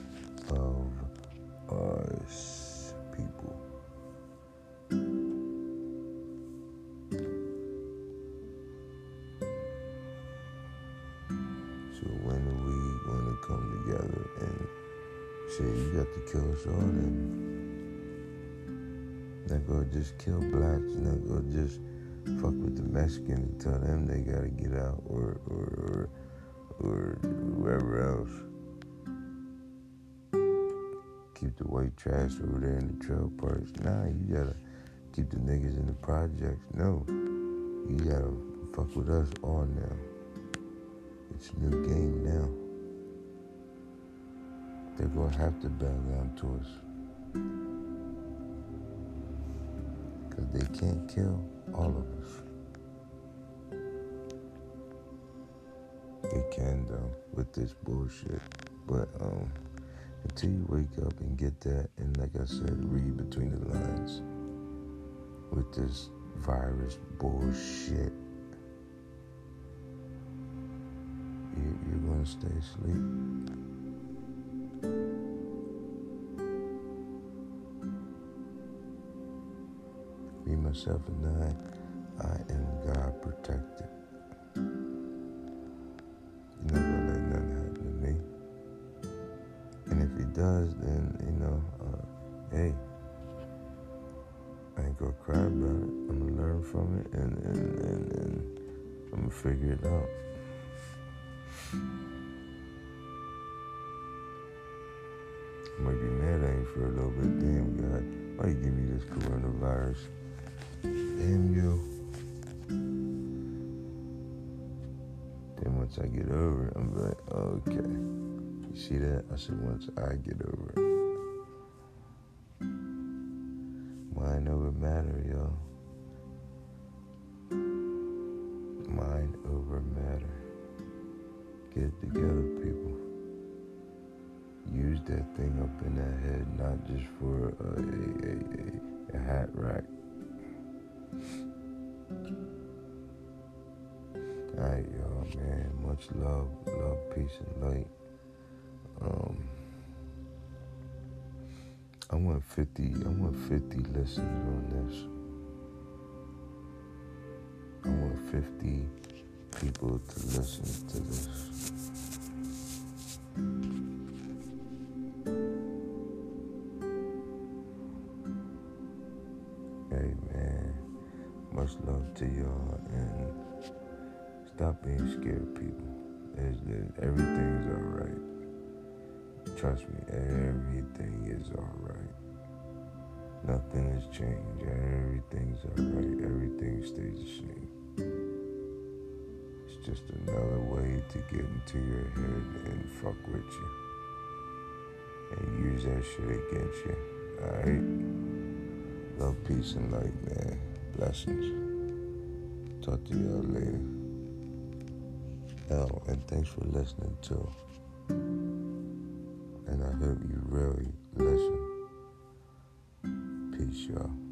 of 0.49 1.77
us 1.77 2.93
people. 3.11 3.62
Just 20.03 20.17
kill 20.17 20.41
blacks, 20.41 20.95
not 20.97 21.25
gonna 21.29 21.49
just 21.49 21.79
fuck 22.41 22.51
with 22.51 22.75
the 22.75 22.83
Mexicans 22.83 23.39
and 23.39 23.61
tell 23.61 23.79
them 23.79 24.05
they 24.05 24.19
gotta 24.19 24.49
get 24.49 24.73
out 24.73 25.01
or 25.07 25.39
or 25.47 26.09
or, 26.81 26.89
or 26.89 27.19
whoever 27.21 28.01
else. 28.03 28.29
Keep 31.35 31.55
the 31.55 31.63
white 31.63 31.95
trash 31.95 32.33
over 32.43 32.59
there 32.59 32.79
in 32.79 32.97
the 32.97 33.05
trail 33.05 33.31
parks. 33.37 33.71
Nah, 33.79 34.07
you 34.07 34.35
gotta 34.35 34.57
keep 35.15 35.29
the 35.29 35.37
niggas 35.37 35.79
in 35.79 35.87
the 35.87 35.93
projects. 35.93 36.65
No. 36.73 37.05
You 37.07 37.95
gotta 38.03 38.33
fuck 38.75 38.93
with 38.97 39.09
us 39.09 39.29
all 39.41 39.65
now. 39.73 39.95
It's 41.33 41.49
a 41.49 41.59
new 41.59 41.87
game 41.87 42.25
now. 42.25 42.49
They're 44.97 45.07
gonna 45.07 45.37
have 45.37 45.61
to 45.61 45.69
bow 45.69 45.85
down 45.85 46.35
to 46.41 46.59
us. 46.59 47.72
Cause 50.35 50.47
they 50.51 50.79
can't 50.79 51.07
kill 51.13 51.43
all 51.75 51.89
of 51.89 52.07
us. 52.19 52.41
They 56.23 56.43
can 56.55 56.85
though 56.87 57.11
with 57.33 57.53
this 57.53 57.73
bullshit. 57.83 58.41
But 58.87 59.09
um 59.21 59.51
until 60.23 60.49
you 60.51 60.65
wake 60.69 61.05
up 61.05 61.19
and 61.19 61.37
get 61.37 61.59
that 61.61 61.89
and 61.97 62.17
like 62.17 62.35
I 62.41 62.45
said, 62.45 62.73
read 62.91 63.17
between 63.17 63.51
the 63.51 63.69
lines 63.69 64.21
with 65.51 65.71
this 65.73 66.09
virus 66.37 66.97
bullshit. 67.19 68.13
You, 71.55 71.79
you're 71.87 71.99
gonna 72.09 72.25
stay 72.25 72.47
asleep. 72.59 73.03
Myself, 80.55 81.01
and 81.07 81.25
I, 81.43 82.25
I 82.25 82.35
am 82.53 82.67
God 82.87 83.21
protected. 83.21 83.87
You're 86.67 86.79
not 86.79 86.81
gonna 86.81 87.07
let 87.07 87.21
nothing 87.21 87.51
happen 87.55 87.75
to 87.75 88.07
me. 88.07 88.21
And 89.91 90.03
if 90.03 90.17
he 90.17 90.25
does, 90.33 90.75
then, 90.75 91.17
you 91.25 91.33
know, 91.45 91.63
uh, 91.81 92.55
hey, 92.55 92.73
I 94.77 94.81
ain't 94.85 94.97
gonna 94.97 95.13
cry 95.13 95.39
about 95.39 95.49
it. 95.49 95.91
I'm 96.09 96.19
gonna 96.19 96.41
learn 96.41 96.63
from 96.63 96.99
it 96.99 97.13
and, 97.13 97.37
and, 97.45 97.79
and, 97.79 98.13
and 98.13 98.59
I'm 99.13 99.19
gonna 99.21 99.31
figure 99.31 99.73
it 99.73 99.85
out. 99.85 100.09
I 105.77 105.81
might 105.81 105.99
be 106.01 106.07
mad 106.09 106.43
at 106.43 106.49
him 106.49 106.67
for 106.73 106.85
a 106.85 106.89
little 106.89 107.11
bit. 107.11 107.39
Damn, 107.39 107.77
God, 107.77 108.03
why 108.37 108.49
you 108.49 108.55
give 108.55 108.73
me 108.73 108.93
this 108.93 109.05
coronavirus? 109.05 110.07
Damn 111.17 111.53
you. 111.53 111.71
Then 115.61 115.77
once 115.77 115.99
I 115.99 116.07
get 116.07 116.29
over 116.31 116.67
it, 116.67 116.73
I'm 116.75 116.93
like, 116.97 117.17
okay. 117.31 117.87
You 118.73 118.79
see 118.79 118.97
that? 118.97 119.25
I 119.31 119.35
said 119.37 119.61
once 119.61 119.87
I 119.97 120.15
get 120.15 120.41
over 120.41 120.71
it. 120.75 120.79
Mind 124.15 124.49
over 124.49 124.71
matter, 124.71 125.23
y'all. 125.29 125.57
Mind 128.87 129.37
over 129.45 129.81
matter. 129.81 130.33
Get 131.75 131.83
it 131.83 132.01
together, 132.01 132.43
people. 132.63 132.97
Use 134.73 134.99
that 135.05 135.35
thing 135.37 135.59
up 135.61 135.85
in 135.85 135.95
that 135.95 136.17
head, 136.23 136.47
not 136.57 136.87
just 136.87 137.05
for 137.19 137.49
a, 137.49 137.77
a, 138.27 139.17
a, 139.17 139.21
a 139.21 139.23
hat 139.23 139.49
rack. 139.53 139.83
Alright, 144.57 144.85
y'all, 144.97 145.27
man. 145.37 145.71
Much 145.85 146.07
love, 146.15 146.47
love, 146.67 146.99
peace, 147.15 147.39
and 147.39 147.63
light. 147.63 147.87
Um, 149.01 149.37
I 152.11 152.15
want 152.15 152.43
50, 152.45 152.93
I 153.05 153.09
want 153.09 153.37
50 153.49 153.77
listens 153.97 154.19
on 154.19 154.87
this. 154.87 155.03
I 157.85 157.89
want 157.89 158.19
50 158.31 158.85
people 159.61 159.99
to 159.99 160.19
listen 160.37 160.87
to 160.89 160.99
this. 161.01 161.92
To 172.23 172.29
y'all 172.39 172.79
and 172.93 173.33
stop 174.55 174.81
being 174.83 175.11
scared, 175.19 175.53
people. 175.55 175.87
There's, 176.35 176.57
there's, 176.63 176.91
everything's 177.01 177.67
alright. 177.67 178.21
Trust 179.57 179.83
me, 179.89 179.99
everything 180.09 181.25
is 181.27 181.49
alright. 181.51 182.13
Nothing 183.45 183.91
has 183.93 184.05
changed. 184.15 184.61
Everything's 184.61 185.65
alright. 185.65 186.23
Everything 186.23 186.81
stays 186.85 187.19
the 187.19 187.29
same. 187.39 187.67
It's 189.67 189.85
just 189.85 190.03
another 190.09 190.61
way 190.61 191.03
to 191.09 191.17
get 191.29 191.45
into 191.45 191.77
your 191.79 192.09
head 192.11 192.45
and 192.71 192.89
fuck 193.01 193.19
with 193.27 193.51
you. 193.51 193.69
And 195.37 195.73
use 195.73 195.83
that 195.83 196.03
shit 196.05 196.29
against 196.29 196.85
you. 196.85 196.97
Alright? 197.43 197.83
Love, 199.19 199.35
peace, 199.45 199.73
and 199.73 199.91
light, 199.91 200.37
man. 200.37 200.59
Blessings. 200.95 201.62
Talk 202.83 203.01
to 203.05 203.13
y'all 203.13 203.43
later. 203.43 203.79
Oh, 205.71 206.01
and 206.07 206.21
thanks 206.27 206.49
for 206.49 206.65
listening 206.65 207.17
too. 207.21 207.49
And 208.09 209.81
I 209.81 209.91
hope 210.05 210.19
you 210.29 210.41
really 210.47 210.91
listen. 211.15 211.59
Peace, 213.57 213.87
y'all. 213.87 214.22